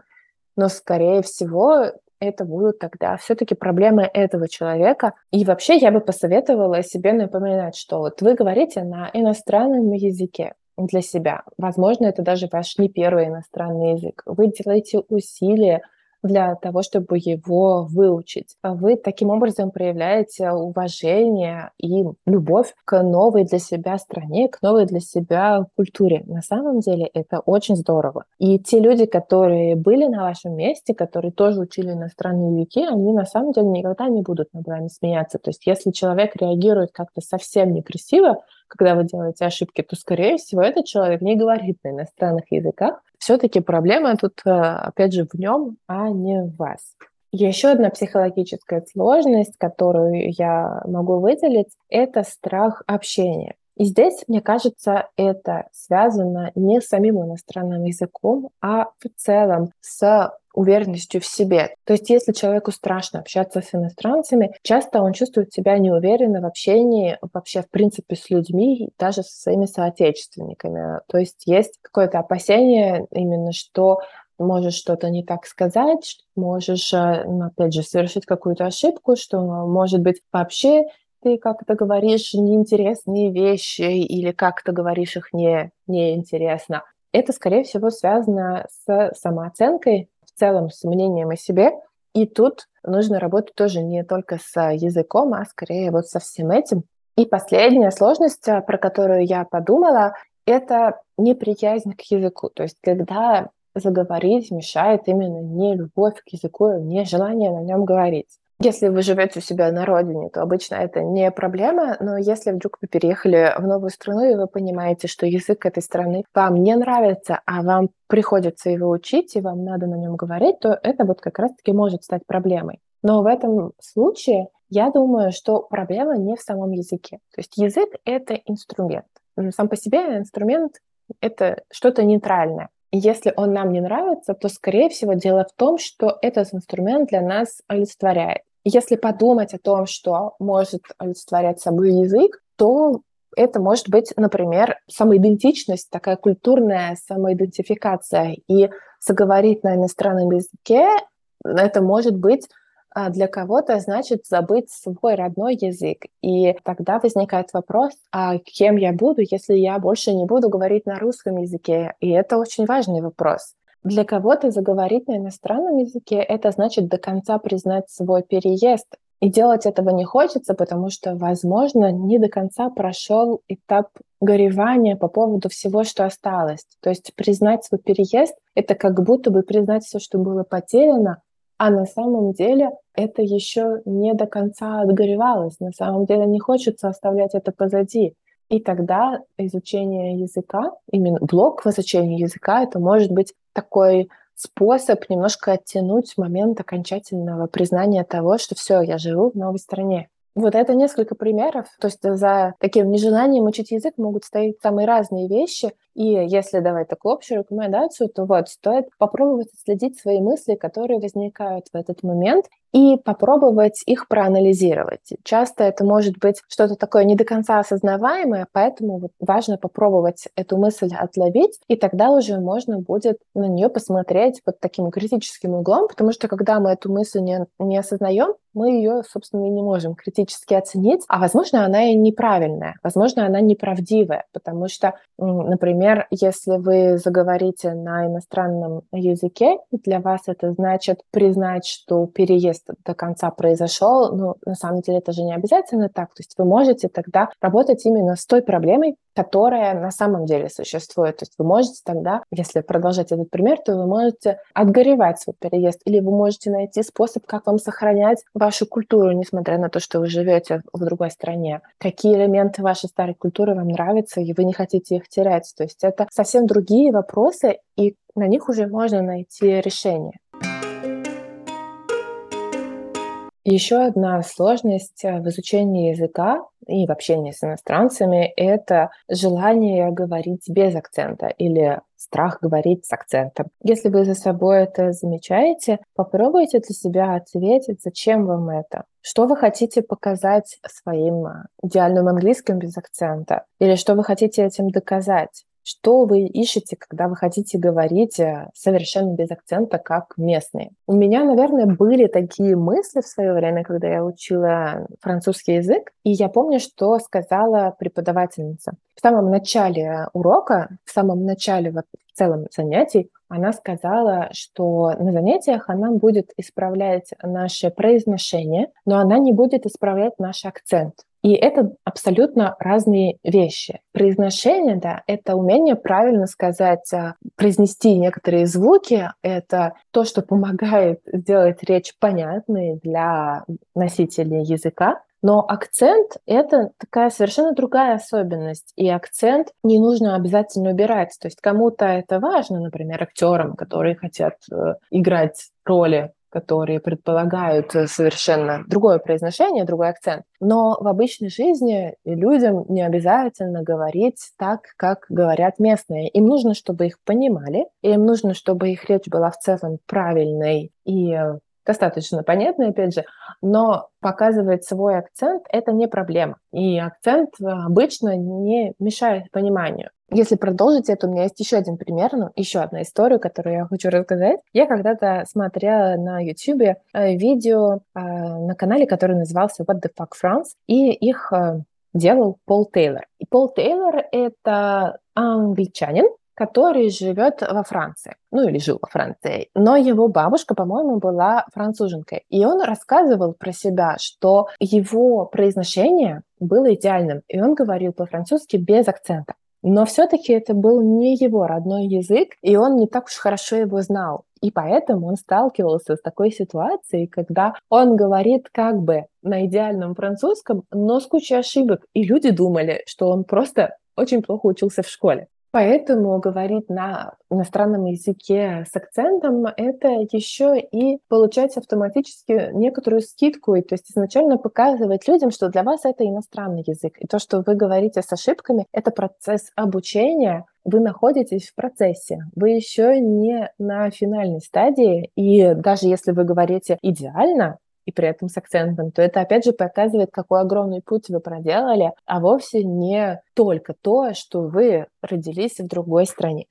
но, 0.56 0.69
скорее 0.69 1.23
всего, 1.23 1.86
это 2.19 2.45
будут 2.45 2.78
тогда 2.78 3.17
все-таки 3.17 3.56
проблемы 3.56 4.08
этого 4.13 4.47
человека. 4.47 5.13
И 5.32 5.43
вообще 5.43 5.78
я 5.78 5.89
бы 5.89 6.01
посоветовала 6.01 6.84
себе 6.84 7.13
напоминать, 7.13 7.75
что 7.75 7.97
вот 7.97 8.21
вы 8.21 8.36
говорите 8.36 8.84
на 8.84 9.10
иностранном 9.12 9.91
языке 9.91 10.54
для 10.78 11.01
себя. 11.01 11.41
Возможно, 11.58 12.06
это 12.06 12.21
даже 12.21 12.47
ваш 12.51 12.78
не 12.78 12.89
первый 12.89 13.25
иностранный 13.25 13.93
язык. 13.93 14.21
Вы 14.28 14.51
делаете 14.51 15.01
усилия 15.10 15.82
для 16.25 16.55
того, 16.55 16.81
чтобы 16.81 17.17
его 17.17 17.88
выучить. 17.89 18.55
А 18.61 18.73
вы 18.73 18.97
таким 18.97 19.29
образом 19.29 19.71
проявляете 19.71 20.51
уважение 20.51 21.71
и 21.77 22.03
любовь 22.25 22.73
к 22.85 23.01
новой 23.01 23.45
для 23.45 23.59
себя 23.59 23.97
стране, 23.97 24.49
к 24.49 24.61
новой 24.61 24.85
для 24.85 24.99
себя 24.99 25.65
культуре. 25.75 26.23
На 26.25 26.41
самом 26.41 26.79
деле 26.79 27.09
это 27.13 27.39
очень 27.39 27.75
здорово. 27.75 28.25
И 28.39 28.59
те 28.59 28.79
люди, 28.79 29.05
которые 29.05 29.75
были 29.75 30.05
на 30.05 30.23
вашем 30.23 30.55
месте, 30.55 30.93
которые 30.93 31.31
тоже 31.31 31.61
учили 31.61 31.91
иностранные 31.91 32.59
языки, 32.59 32.85
они 32.85 33.13
на 33.13 33.25
самом 33.25 33.51
деле 33.51 33.67
никогда 33.67 34.07
не 34.07 34.21
будут 34.21 34.53
над 34.53 34.65
вами 34.67 34.88
смеяться. 34.88 35.39
То 35.39 35.49
есть 35.49 35.65
если 35.65 35.91
человек 35.91 36.35
реагирует 36.35 36.91
как-то 36.91 37.21
совсем 37.21 37.73
некрасиво, 37.73 38.43
когда 38.67 38.95
вы 38.95 39.03
делаете 39.03 39.45
ошибки, 39.45 39.81
то, 39.81 39.95
скорее 39.95 40.38
всего, 40.38 40.61
этот 40.61 40.85
человек 40.85 41.21
не 41.21 41.35
говорит 41.35 41.77
на 41.83 41.89
иностранных 41.89 42.51
языках, 42.51 43.01
все-таки 43.25 43.59
проблема 43.59 44.15
тут, 44.17 44.41
э, 44.45 44.51
опять 44.51 45.13
же, 45.13 45.25
в 45.25 45.33
нем, 45.33 45.77
а 45.88 46.09
не 46.09 46.43
в 46.43 46.55
вас. 46.57 46.95
Еще 47.31 47.69
одна 47.69 47.89
психологическая 47.89 48.85
сложность, 48.93 49.57
которую 49.57 50.31
я 50.38 50.83
могу 50.85 51.19
выделить, 51.19 51.73
это 51.89 52.21
страх 52.21 52.83
общения. 52.85 53.55
И 53.77 53.85
здесь, 53.85 54.23
мне 54.27 54.41
кажется, 54.41 55.09
это 55.17 55.67
связано 55.71 56.51
не 56.55 56.81
с 56.81 56.88
самим 56.88 57.21
иностранным 57.23 57.83
языком, 57.83 58.49
а 58.61 58.85
в 58.99 59.09
целом 59.17 59.71
с 59.81 60.31
уверенностью 60.53 61.19
в 61.19 61.25
себе. 61.25 61.75
То 61.83 61.93
есть 61.93 62.09
если 62.09 62.31
человеку 62.31 62.71
страшно 62.71 63.19
общаться 63.19 63.61
с 63.61 63.75
иностранцами, 63.75 64.53
часто 64.63 65.01
он 65.01 65.11
чувствует 65.11 65.53
себя 65.53 65.77
неуверенно 65.77 66.39
в 66.41 66.45
общении 66.45 67.17
вообще 67.33 67.61
в 67.61 67.69
принципе 67.69 68.15
с 68.15 68.29
людьми, 68.29 68.89
даже 68.97 69.23
со 69.23 69.41
своими 69.41 69.65
соотечественниками. 69.65 71.01
То 71.07 71.17
есть 71.17 71.43
есть 71.45 71.77
какое-то 71.81 72.19
опасение 72.19 73.05
именно, 73.11 73.51
что 73.51 73.99
можешь 74.38 74.75
что-то 74.75 75.09
не 75.09 75.23
так 75.23 75.45
сказать, 75.45 76.17
можешь, 76.35 76.93
э, 76.93 77.23
ну, 77.25 77.47
опять 77.47 77.73
же, 77.73 77.83
совершить 77.83 78.25
какую-то 78.25 78.65
ошибку, 78.65 79.15
что, 79.15 79.39
может 79.41 80.01
быть, 80.01 80.21
вообще 80.31 80.85
ты 81.25 81.39
как-то 81.39 81.73
говоришь 81.73 82.35
неинтересные 82.35 83.31
вещи 83.31 83.81
или 83.81 84.31
как-то 84.31 84.71
говоришь 84.71 85.17
их 85.17 85.33
не, 85.33 85.71
неинтересно. 85.88 86.83
Это, 87.11 87.33
скорее 87.33 87.63
всего, 87.63 87.89
связано 87.89 88.67
с 88.69 89.11
самооценкой, 89.15 90.07
в 90.23 90.38
целом 90.38 90.69
с 90.69 90.83
мнением 90.83 91.31
о 91.31 91.35
себе. 91.35 91.71
И 92.13 92.27
тут 92.27 92.67
нужно 92.83 93.19
работать 93.19 93.55
тоже 93.55 93.81
не 93.81 94.03
только 94.03 94.38
с 94.38 94.71
языком, 94.73 95.33
а 95.33 95.45
скорее 95.45 95.89
вот 95.89 96.05
со 96.05 96.19
всем 96.19 96.51
этим. 96.51 96.83
И 97.17 97.25
последняя 97.25 97.89
сложность, 97.89 98.47
а, 98.47 98.61
про 98.61 98.77
которую 98.77 99.25
я 99.25 99.45
подумала, 99.45 100.13
это 100.45 101.01
неприязнь 101.17 101.93
к 101.93 102.01
языку. 102.01 102.49
То 102.49 102.61
есть 102.61 102.77
когда 102.83 103.49
заговорить 103.73 104.51
мешает 104.51 105.07
именно 105.07 105.41
не 105.41 105.73
любовь 105.73 106.21
к 106.23 106.27
языку, 106.27 106.77
не 106.77 107.03
желание 107.03 107.49
на 107.49 107.63
нем 107.63 107.83
говорить. 107.83 108.29
Если 108.61 108.87
вы 108.87 109.01
живете 109.01 109.39
у 109.39 109.41
себя 109.41 109.69
на 109.71 109.85
родине, 109.85 110.29
то 110.29 110.41
обычно 110.41 110.75
это 110.75 111.01
не 111.01 111.29
проблема, 111.29 111.97
но 111.99 112.17
если 112.17 112.51
вдруг 112.51 112.77
вы 112.81 112.87
переехали 112.87 113.53
в 113.57 113.67
новую 113.67 113.89
страну, 113.89 114.23
и 114.23 114.35
вы 114.35 114.47
понимаете, 114.47 115.07
что 115.07 115.25
язык 115.25 115.65
этой 115.65 115.83
страны 115.83 116.23
вам 116.33 116.63
не 116.63 116.73
нравится, 116.75 117.41
а 117.45 117.63
вам 117.63 117.89
приходится 118.07 118.69
его 118.69 118.89
учить, 118.89 119.35
и 119.35 119.41
вам 119.41 119.65
надо 119.65 119.87
на 119.87 119.95
нем 119.95 120.15
говорить, 120.15 120.59
то 120.59 120.79
это 120.81 121.03
вот 121.03 121.19
как 121.19 121.37
раз-таки 121.37 121.73
может 121.73 122.05
стать 122.05 122.25
проблемой. 122.25 122.79
Но 123.03 123.21
в 123.23 123.25
этом 123.25 123.73
случае 123.81 124.47
я 124.69 124.89
думаю, 124.89 125.31
что 125.33 125.61
проблема 125.61 126.17
не 126.17 126.35
в 126.35 126.41
самом 126.41 126.71
языке. 126.71 127.19
То 127.35 127.41
есть 127.41 127.57
язык— 127.57 127.89
это 128.05 128.35
инструмент. 128.45 129.05
Сам 129.51 129.67
по 129.67 129.75
себе 129.75 130.17
инструмент— 130.17 130.79
это 131.19 131.63
что-то 131.71 132.03
нейтральное 132.03 132.69
если 132.97 133.34
он 133.36 133.53
нам 133.53 133.71
не 133.71 133.81
нравится, 133.81 134.34
то, 134.34 134.49
скорее 134.49 134.89
всего, 134.89 135.13
дело 135.13 135.45
в 135.45 135.55
том, 135.55 135.77
что 135.77 136.17
этот 136.21 136.53
инструмент 136.53 137.10
для 137.10 137.21
нас 137.21 137.62
олицетворяет. 137.67 138.41
Если 138.63 138.95
подумать 138.95 139.53
о 139.53 139.60
том, 139.60 139.86
что 139.86 140.36
может 140.39 140.81
олицетворять 140.97 141.60
собой 141.60 141.91
язык, 141.91 142.41
то 142.58 143.01
это 143.36 143.60
может 143.60 143.89
быть, 143.89 144.13
например, 144.17 144.79
самоидентичность, 144.89 145.89
такая 145.89 146.15
культурная 146.15 146.97
самоидентификация. 147.08 148.38
И 148.47 148.69
заговорить 148.99 149.63
на 149.63 149.75
иностранном 149.75 150.31
языке 150.31 150.88
это 151.43 151.81
может 151.81 152.17
быть 152.17 152.47
а 152.95 153.10
для 153.10 153.27
кого-то 153.27 153.77
значит 153.81 154.25
забыть 154.25 154.71
свой 154.71 155.15
родной 155.15 155.55
язык. 155.55 156.05
И 156.21 156.55
тогда 156.63 156.97
возникает 156.97 157.49
вопрос, 157.51 157.91
а 158.10 158.38
кем 158.39 158.77
я 158.77 158.93
буду, 158.93 159.21
если 159.21 159.53
я 159.55 159.77
больше 159.79 160.13
не 160.13 160.25
буду 160.25 160.47
говорить 160.47 160.86
на 160.86 160.97
русском 160.97 161.38
языке? 161.38 161.95
И 161.99 162.10
это 162.10 162.38
очень 162.38 162.65
важный 162.65 163.01
вопрос. 163.01 163.53
Для 163.84 164.05
кого-то 164.05 164.49
заговорить 164.49 165.10
на 165.10 165.17
иностранном 165.17 165.77
языке— 165.77 166.15
это 166.27 166.51
значит 166.51 166.88
до 166.88 166.97
конца 166.97 167.38
признать 167.38 167.89
свой 167.89 168.23
переезд. 168.23 168.88
И 169.19 169.29
делать 169.29 169.65
этого 169.65 169.89
не 169.89 170.05
хочется, 170.05 170.53
потому 170.53 170.89
что, 170.89 171.15
возможно, 171.15 171.91
не 171.91 172.17
до 172.17 172.29
конца 172.29 172.69
прошел 172.69 173.41
этап 173.49 173.89
горевания 174.21 174.95
по 174.95 175.10
поводу 175.10 175.49
всего, 175.49 175.84
что 175.84 176.05
осталось. 176.05 176.65
То 176.79 176.89
есть 176.89 177.13
признать 177.15 177.65
свой 177.65 177.79
переезд— 177.79 178.36
это 178.55 178.73
как 178.73 179.03
будто 179.03 179.31
бы 179.31 179.41
признать 179.41 179.84
все, 179.84 179.99
что 179.99 180.17
было 180.17 180.43
потеряно, 180.43 181.21
а 181.57 181.69
на 181.69 181.85
самом 181.85 182.33
деле 182.33 182.71
это 182.93 183.21
еще 183.21 183.81
не 183.85 184.13
до 184.13 184.25
конца 184.25 184.81
отгоревалось. 184.81 185.59
На 185.59 185.71
самом 185.71 186.05
деле 186.05 186.25
не 186.25 186.39
хочется 186.39 186.89
оставлять 186.89 187.33
это 187.33 187.51
позади. 187.51 188.13
И 188.49 188.59
тогда 188.59 189.21
изучение 189.37 190.19
языка, 190.19 190.71
именно 190.91 191.17
блок 191.19 191.65
в 191.65 191.69
изучении 191.69 192.21
языка, 192.21 192.63
это 192.63 192.79
может 192.79 193.11
быть 193.11 193.33
такой 193.53 194.09
способ 194.35 195.09
немножко 195.09 195.53
оттянуть 195.53 196.13
момент 196.17 196.59
окончательного 196.59 197.47
признания 197.47 198.03
того, 198.03 198.37
что 198.37 198.53
все, 198.55 198.81
я 198.81 198.97
живу 198.97 199.31
в 199.31 199.35
новой 199.35 199.59
стране. 199.59 200.09
Вот 200.35 200.53
это 200.53 200.75
несколько 200.75 201.15
примеров. 201.15 201.67
То 201.79 201.87
есть 201.87 201.99
за 202.03 202.53
таким 202.59 202.91
нежеланием 202.91 203.45
учить 203.45 203.71
язык 203.71 203.93
могут 203.97 204.25
стоять 204.25 204.55
самые 204.61 204.85
разные 204.85 205.29
вещи. 205.29 205.71
И 205.95 206.03
если 206.03 206.60
давать 206.60 206.89
такую 206.89 207.13
общую 207.13 207.39
рекомендацию, 207.39 208.10
то 208.10 208.25
вот 208.25 208.49
стоит 208.49 208.86
попробовать 208.97 209.49
следить 209.63 209.99
свои 209.99 210.19
мысли, 210.19 210.55
которые 210.55 210.99
возникают 210.99 211.67
в 211.71 211.75
этот 211.75 212.03
момент, 212.03 212.45
и 212.75 212.97
попробовать 212.97 213.84
их 213.86 214.10
проанализировать. 214.10 215.13
Часто 215.23 215.63
это 215.63 215.86
может 215.86 216.17
быть 216.17 216.41
что-то 216.49 216.75
такое 216.75 217.05
не 217.05 217.15
до 217.15 217.23
конца 217.23 217.60
осознаваемое, 217.60 218.47
поэтому 218.51 218.97
вот 218.97 219.12
важно 219.21 219.58
попробовать 219.58 220.27
эту 220.36 220.58
мысль 220.58 220.89
отловить, 220.93 221.58
и 221.69 221.77
тогда 221.77 222.12
уже 222.12 222.38
можно 222.38 222.79
будет 222.79 223.19
на 223.34 223.47
нее 223.47 223.69
посмотреть 223.69 224.43
под 224.43 224.60
таким 224.60 224.91
критическим 224.91 225.53
углом, 225.53 225.88
потому 225.88 226.12
что 226.12 226.27
когда 226.27 226.60
мы 226.60 226.71
эту 226.71 226.91
мысль 226.91 227.21
не, 227.21 227.45
не 227.60 227.77
осознаем, 227.77 228.34
мы 228.53 228.71
ее, 228.71 229.03
собственно, 229.10 229.45
и 229.45 229.49
не 229.49 229.62
можем 229.62 229.95
критически 229.95 230.53
оценить, 230.53 231.03
а, 231.08 231.19
возможно, 231.19 231.65
она 231.65 231.91
и 231.91 231.95
неправильная, 231.95 232.75
возможно, 232.84 233.25
она 233.25 233.39
неправдивая, 233.39 234.25
потому 234.34 234.67
что, 234.67 234.95
например, 235.17 235.85
если 236.12 236.58
вы 236.58 236.98
заговорите 236.98 237.74
на 237.74 238.08
иностранном 238.08 238.84
языке, 238.91 239.58
для 239.71 240.00
вас 240.00 240.21
это 240.28 240.52
значит 240.54 241.02
признать, 241.12 241.65
что 241.65 242.06
переезд 242.08 242.69
до 242.86 242.93
конца 242.93 243.30
произошел, 243.32 244.15
ну, 244.15 244.36
на 244.45 244.56
самом 244.56 244.82
деле 244.82 245.00
это 245.00 245.12
же 245.12 245.24
не 245.24 245.34
обязательно 245.34 245.89
так. 245.89 246.10
То 246.10 246.21
есть 246.21 246.34
вы 246.38 246.45
можете 246.45 246.88
тогда 246.88 247.30
работать 247.41 247.86
именно 247.86 248.15
с 248.15 248.26
той 248.26 248.41
проблемой, 248.41 248.95
которая 249.15 249.80
на 249.80 249.91
самом 249.91 250.26
деле 250.26 250.50
существует. 250.50 251.17
То 251.17 251.24
есть 251.24 251.34
вы 251.38 251.45
можете 251.45 251.80
тогда, 251.86 252.21
если 252.32 252.60
продолжать 252.60 253.12
этот 253.12 253.30
пример, 253.30 253.60
то 253.65 253.76
вы 253.76 253.88
можете 253.88 254.39
отгоревать 254.54 255.19
свой 255.19 255.36
переезд, 255.39 255.82
или 255.86 256.02
вы 256.02 256.12
можете 256.12 256.52
найти 256.52 256.84
способ, 256.84 257.26
как 257.26 257.48
вам 257.48 257.58
сохранять 257.58 258.24
вашу 258.34 258.65
культуру, 258.67 259.12
несмотря 259.12 259.58
на 259.58 259.69
то, 259.69 259.80
что 259.80 260.00
вы 260.00 260.08
живете 260.08 260.62
в 260.74 260.84
другой 260.84 261.12
стране. 261.12 261.62
Какие 261.78 262.15
элементы 262.15 262.62
вашей 262.62 262.89
старой 262.89 263.15
культуры 263.15 263.56
вам 263.56 263.69
нравятся, 263.69 264.19
и 264.19 264.34
вы 264.34 264.43
не 264.43 264.54
хотите 264.54 264.98
их 264.98 265.08
терять. 265.08 265.54
То 265.56 265.63
есть 265.63 265.74
это 265.83 266.07
совсем 266.11 266.45
другие 266.45 266.91
вопросы, 266.91 267.59
и 267.75 267.95
на 268.15 268.27
них 268.27 268.49
уже 268.49 268.67
можно 268.67 269.01
найти 269.01 269.61
решение. 269.61 270.19
Еще 273.47 273.75
одна 273.75 274.23
сложность 274.23 275.05
э, 275.05 275.19
в 275.19 275.27
изучении 275.27 275.91
языка 275.91 276.43
и 276.65 276.88
в 276.88 276.91
общении 276.91 277.29
с 277.29 277.43
иностранцами– 277.43 278.33
это 278.38 278.89
желание 279.07 279.91
говорить 279.91 280.49
без 280.49 280.75
акцента 280.75 281.27
или 281.27 281.79
страх 281.95 282.39
говорить 282.41 282.88
с 282.88 282.93
акцентом. 282.93 283.49
Если 283.61 283.89
вы 283.89 284.03
за 284.03 284.15
собой 284.15 284.63
это 284.63 284.93
замечаете, 284.93 285.77
попробуйте 285.95 286.57
для 286.57 286.73
себя 286.73 287.13
ответить, 287.13 287.83
зачем 287.83 288.25
вам 288.25 288.49
это. 288.49 288.85
Что 289.01 289.27
вы 289.27 289.38
хотите 289.38 289.83
показать 289.83 290.57
своим 290.67 291.27
э, 291.27 291.43
идеальным 291.61 292.07
английским 292.07 292.57
без 292.57 292.75
акцента? 292.75 293.45
Или 293.59 293.75
что 293.75 293.93
вы 293.93 294.03
хотите 294.03 294.43
этим 294.43 294.71
доказать? 294.71 295.44
Что 295.67 296.06
вы 296.06 296.28
ищете, 296.28 296.75
когда 296.75 297.08
вы 297.08 297.15
хотите 297.15 297.58
говорить 297.58 298.19
э, 298.19 298.51
совершенно 298.54 299.15
без 299.15 299.32
акцента, 299.32 299.80
как 299.80 300.13
местные? 300.15 300.69
У 300.86 300.93
меня, 300.93 301.23
наверное, 301.23 301.65
были 301.65 302.06
такие 302.06 302.56
мысли 302.56 303.01
в 303.01 303.08
свое 303.08 303.34
время, 303.34 303.63
когда 303.63 303.88
я 303.88 304.06
учила 304.06 304.86
французский 305.01 305.56
язык, 305.56 305.91
и 306.04 306.12
я 306.12 306.30
помню, 306.30 306.60
что 306.60 306.99
сказала 306.99 307.75
преподавательница. 307.80 308.73
В 308.95 309.01
самом 309.01 309.32
начале 309.32 310.08
урока, 310.13 310.78
в 310.86 310.91
самом 310.91 311.25
начале 311.25 311.71
вот 311.71 311.86
в 312.13 312.15
целом 312.15 312.45
занятий, 312.56 313.10
она 313.28 313.51
сказала, 313.51 314.30
что 314.34 314.91
на 314.99 315.12
занятиях 315.12 315.67
она 315.67 315.89
будет 315.89 316.30
исправлять 316.38 317.10
наше 317.23 317.71
произношение, 317.71 318.67
но 318.86 318.99
она 318.99 319.17
не 319.17 319.32
будет 319.34 319.65
исправлять 319.65 320.19
наш 320.19 320.45
акцент. 320.45 320.93
И 321.25 321.31
это 321.31 321.71
абсолютно 321.83 322.55
разные 322.59 323.17
вещи. 323.23 323.81
Произношение, 323.93 324.75
да, 324.75 325.01
это 325.07 325.35
умение 325.35 325.75
правильно 325.75 326.27
сказать, 326.27 326.93
а, 326.93 327.15
произнести 327.35 327.97
некоторые 327.97 328.45
звуки, 328.45 329.09
это 329.23 329.73
то, 329.89 330.03
что 330.03 330.21
помогает 330.21 330.99
сделать 331.11 331.63
речь 331.63 331.95
понятной 331.97 332.79
для 332.83 333.43
носителей 333.73 334.43
языка. 334.43 335.01
Но 335.23 335.39
акцент— 335.39 336.11
это 336.27 336.69
такая 336.77 337.09
совершенно 337.09 337.53
другая 337.53 337.95
особенность, 337.95 338.71
и 338.75 338.88
акцент 338.88 339.47
не 339.63 339.79
нужно 339.79 340.15
обязательно 340.15 340.69
убирать. 340.69 341.17
То 341.19 341.25
есть 341.25 341.41
кому-то 341.41 341.85
это 341.85 342.19
важно, 342.19 342.59
например, 342.59 343.01
актерам, 343.01 343.55
которые 343.55 343.95
хотят 343.95 344.35
э, 344.51 344.75
играть 344.91 345.49
роли 345.65 346.11
которые 346.36 346.82
предполагают 346.82 347.74
э, 347.76 347.88
совершенно 347.88 348.65
другое 348.67 349.00
произношение, 349.00 349.63
другой 349.63 349.88
акцент. 349.88 350.24
Но 350.41 350.78
в 350.78 350.86
обычной 350.86 351.30
жизни 351.30 351.95
людям 352.04 352.65
не 352.67 352.82
обязательно 352.82 353.63
говорить 353.63 354.17
так, 354.38 354.60
как 354.76 355.06
говорят 355.08 355.60
местные. 355.60 356.10
Им 356.10 356.26
нужно, 356.26 356.54
чтобы 356.54 356.88
их 356.88 357.00
понимали, 357.06 357.67
им 357.82 358.06
нужно, 358.06 358.34
чтобы 358.34 358.69
их 358.69 358.89
речь 358.89 359.08
была 359.08 359.32
в 359.32 359.38
целом 359.38 359.78
правильной 359.86 360.74
и 360.84 361.13
э, 361.13 361.39
достаточно 361.65 362.21
понятной, 362.21 362.71
опять 362.71 362.93
же, 362.93 363.06
но 363.41 363.88
показывать 364.02 364.65
свой 364.65 364.98
акцент– 364.98 365.45
это 365.50 365.71
не 365.71 365.88
проблема. 365.88 366.36
И 366.52 366.78
акцент 366.78 367.30
э, 367.39 367.45
обычно 367.45 368.17
не 368.17 368.74
мешает 368.78 369.32
пониманию. 369.32 369.89
Если 370.11 370.35
продолжить 370.35 370.89
это, 370.89 371.07
у 371.07 371.11
меня 371.11 371.23
есть 371.23 371.39
еще 371.39 371.57
один 371.57 371.77
пример, 371.77 372.11
ну, 372.13 372.29
еще 372.35 372.59
одна 372.59 372.83
история, 372.83 373.17
которую 373.17 373.55
я 373.55 373.65
хочу 373.65 373.89
рассказать. 373.89 374.39
Я 374.53 374.67
когда-то 374.67 375.25
смотрела 375.27 375.95
на 375.97 376.19
YouTube 376.19 376.61
э, 376.61 377.15
видео 377.15 377.79
э, 377.95 377.99
на 377.99 378.53
канале, 378.55 378.85
который 378.85 379.15
назывался 379.15 379.63
What 379.63 379.81
the 379.81 379.89
Fuck 379.97 380.09
France, 380.21 380.49
и 380.67 380.91
их 380.91 381.33
э, 381.33 381.61
делал 381.93 382.37
Пол 382.45 382.69
Тейлор. 382.71 383.07
И 383.19 383.25
Пол 383.25 383.49
Тейлор— 383.49 384.03
это 384.11 384.99
англичанин, 385.15 386.05
который 386.35 386.89
живет 386.89 387.41
во 387.41 387.63
Франции, 387.63 388.15
ну 388.31 388.47
или 388.47 388.59
жил 388.59 388.77
во 388.81 388.89
Франции, 388.89 389.49
но 389.55 389.77
его 389.77 390.07
бабушка, 390.07 390.53
по-моему, 390.53 390.97
была 390.97 391.45
француженкой. 391.53 392.25
И 392.29 392.45
он 392.45 392.61
рассказывал 392.61 393.33
про 393.33 393.53
себя, 393.53 393.95
что 393.99 394.49
его 394.59 395.25
произношение 395.25 396.21
было 396.39 396.73
идеальным, 396.73 397.21
и 397.27 397.41
он 397.41 397.55
говорил 397.55 397.93
по-французски 397.93 398.57
без 398.57 398.87
акцента. 398.87 399.33
Но 399.67 399.86
все-таки 399.86 400.32
это 400.32 400.54
был 400.54 400.80
не 400.84 401.15
его 401.15 401.47
родной 401.47 401.88
язык, 401.88 402.34
и 402.43 402.56
он 402.56 402.75
не 402.75 402.86
так 402.86 403.06
уж 403.06 403.13
хорошо 403.13 403.56
его 403.56 403.82
знал. 403.82 404.25
И 404.39 404.51
поэтому 404.51 405.08
он 405.08 405.15
сталкивался 405.15 405.95
с 405.95 406.01
такой 406.01 406.32
ситуацией, 406.32 407.08
когда 407.08 407.56
он 407.69 407.95
говорит 407.95 408.47
как 408.51 408.80
бы 408.80 409.06
на 409.23 409.47
идеальном 409.47 409.95
французском, 409.95 410.65
но 410.71 410.99
с 410.99 411.08
кучей 411.08 411.34
ошибок. 411.34 411.84
И 411.95 412.04
люди 412.04 412.30
думали, 412.30 412.84
что 412.86 413.10
он 413.10 413.23
просто 413.23 413.75
очень 413.97 414.21
плохо 414.21 414.45
учился 414.45 414.84
в 414.84 414.88
школе. 414.88 415.30
Поэтому 415.55 416.19
говорить 416.19 416.69
на 416.69 417.13
иностранном 417.29 417.85
языке 417.85 418.65
с 418.69 418.75
акцентом— 418.75 419.45
это 419.55 419.87
еще 420.11 420.59
и 420.59 420.99
получать 421.07 421.55
автоматически 421.55 422.49
некоторую 422.51 422.99
скидку, 422.99 423.55
и 423.55 423.61
то 423.61 423.75
есть 423.75 423.89
изначально 423.89 424.37
показывать 424.37 425.07
людям, 425.07 425.31
что 425.31 425.47
для 425.47 425.63
вас 425.63 425.85
это 425.85 426.05
иностранный 426.05 426.65
язык. 426.67 426.95
И 426.99 427.07
то, 427.07 427.19
что 427.19 427.41
вы 427.41 427.55
говорите 427.55 428.01
с 428.01 428.11
ошибками, 428.11 428.65
это 428.73 428.91
процесс 428.91 429.49
обучения, 429.55 430.43
вы 430.65 430.81
находитесь 430.81 431.47
в 431.47 431.55
процессе, 431.55 432.25
вы 432.35 432.49
еще 432.49 432.99
не 432.99 433.49
на 433.57 433.89
финальной 433.91 434.41
стадии, 434.41 435.09
и 435.15 435.53
даже 435.53 435.87
если 435.87 436.11
вы 436.11 436.25
говорите 436.25 436.79
идеально, 436.81 437.59
и 437.86 437.91
при 437.91 438.08
этом 438.08 438.30
с 438.30 438.38
акцентом, 438.38 438.91
то 438.91 439.02
это 439.02 439.21
опять 439.21 439.45
же 439.45 439.52
показывает, 439.52 440.10
какой 440.12 440.41
огромный 440.41 440.82
путь 440.82 441.10
вы 441.10 441.19
проделали, 441.19 441.91
а 442.06 442.19
вовсе 442.19 442.63
не 442.63 443.21
только 443.34 443.74
то, 443.74 444.13
что 444.13 444.41
вы 444.41 444.88
родились 445.02 445.60
в 445.60 445.67
другой 445.67 446.06
стране. 446.06 446.48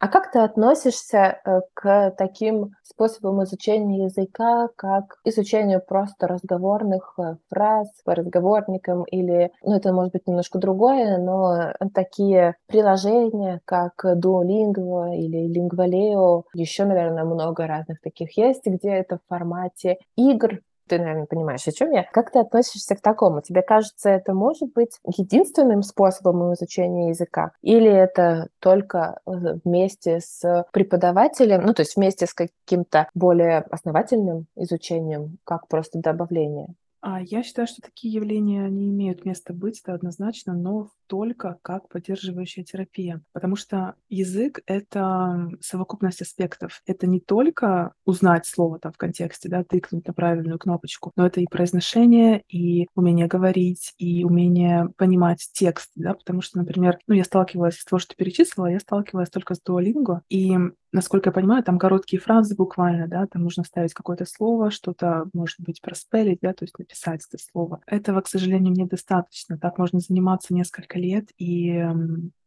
А 0.00 0.08
как 0.08 0.32
ты 0.32 0.38
относишься 0.38 1.40
э, 1.44 1.60
к 1.74 2.14
таким 2.16 2.74
способам 2.82 3.44
изучения 3.44 4.04
языка, 4.04 4.68
как 4.74 5.18
изучению 5.24 5.82
просто 5.86 6.26
разговорных 6.26 7.14
э, 7.18 7.36
фраз 7.50 7.88
по 8.06 8.14
разговорникам 8.14 9.04
или, 9.04 9.52
ну 9.62 9.76
это 9.76 9.92
может 9.92 10.12
быть 10.12 10.26
немножко 10.26 10.58
другое, 10.58 11.18
но 11.18 11.74
такие 11.92 12.56
приложения, 12.66 13.60
как 13.66 14.02
Duolingo 14.02 15.14
или 15.14 15.46
Lingvaleo, 15.54 16.44
еще, 16.54 16.86
наверное, 16.86 17.24
много 17.24 17.66
разных 17.66 18.00
таких 18.00 18.38
есть, 18.38 18.64
где 18.64 18.92
это 18.92 19.18
в 19.18 19.28
формате 19.28 19.98
игр, 20.16 20.60
ты, 20.90 20.98
наверное, 20.98 21.26
понимаешь, 21.26 21.66
о 21.68 21.72
чем 21.72 21.92
я. 21.92 22.02
Как 22.12 22.32
ты 22.32 22.40
относишься 22.40 22.96
к 22.96 23.00
такому? 23.00 23.40
Тебе 23.42 23.62
кажется, 23.62 24.10
это 24.10 24.34
может 24.34 24.72
быть 24.72 24.98
единственным 25.06 25.82
способом 25.82 26.52
изучения 26.54 27.10
языка? 27.10 27.52
Или 27.62 27.90
это 27.90 28.48
только 28.58 29.20
э, 29.24 29.30
вместе 29.64 30.18
с 30.20 30.64
преподавателем, 30.72 31.62
ну, 31.62 31.74
то 31.74 31.82
есть 31.82 31.96
вместе 31.96 32.26
с 32.26 32.34
каким-то 32.34 33.08
более 33.14 33.58
основательным 33.70 34.46
изучением, 34.56 35.38
как 35.44 35.68
просто 35.68 36.00
добавление? 36.00 36.74
А 37.02 37.22
я 37.22 37.42
считаю, 37.42 37.68
что 37.68 37.80
такие 37.80 38.12
явления 38.12 38.68
не 38.68 38.90
имеют 38.90 39.24
места 39.24 39.54
быть, 39.54 39.80
это 39.80 39.94
однозначно, 39.94 40.54
но 40.54 40.90
только 41.10 41.58
как 41.62 41.88
поддерживающая 41.88 42.62
терапия. 42.62 43.20
Потому 43.32 43.56
что 43.56 43.96
язык— 44.08 44.60
это 44.66 45.50
совокупность 45.60 46.22
аспектов. 46.22 46.82
Это 46.86 47.08
не 47.08 47.18
только 47.18 47.94
узнать 48.04 48.46
слово 48.46 48.78
там 48.78 48.92
в 48.92 48.96
контексте, 48.96 49.48
да, 49.48 49.64
тыкнуть 49.64 50.06
на 50.06 50.14
правильную 50.14 50.60
кнопочку, 50.60 51.10
но 51.16 51.26
это 51.26 51.40
и 51.40 51.48
произношение, 51.50 52.44
и 52.48 52.86
умение 52.94 53.26
говорить, 53.26 53.92
и 53.98 54.22
умение 54.24 54.90
понимать 54.96 55.50
текст, 55.52 55.90
да, 55.96 56.14
потому 56.14 56.42
что, 56.42 56.58
например, 56.58 56.98
ну, 57.08 57.14
я 57.14 57.24
сталкивалась 57.24 57.78
с 57.78 57.84
того, 57.84 57.98
что 57.98 58.14
перечислила, 58.14 58.66
я 58.66 58.78
сталкивалась 58.78 59.30
только 59.30 59.56
с 59.56 59.60
Duolingo, 59.60 60.20
и 60.28 60.56
насколько 60.92 61.28
я 61.28 61.32
понимаю, 61.32 61.62
там 61.62 61.78
короткие 61.78 62.20
фразы 62.20 62.54
буквально, 62.54 63.06
да, 63.08 63.26
там 63.26 63.42
нужно 63.42 63.64
ставить 63.64 63.94
какое-то 63.94 64.24
слово, 64.24 64.70
что-то, 64.70 65.28
может 65.32 65.60
быть, 65.60 65.80
проспелить, 65.80 66.38
да, 66.42 66.52
то 66.52 66.64
есть 66.64 66.78
написать 66.78 67.22
это 67.28 67.42
слово. 67.42 67.80
Этого, 67.86 68.20
к 68.20 68.28
сожалению, 68.28 68.72
недостаточно. 68.72 69.58
Так 69.58 69.78
можно 69.78 70.00
заниматься 70.00 70.54
несколько 70.54 70.98
лет, 71.00 71.30
и 71.38 71.84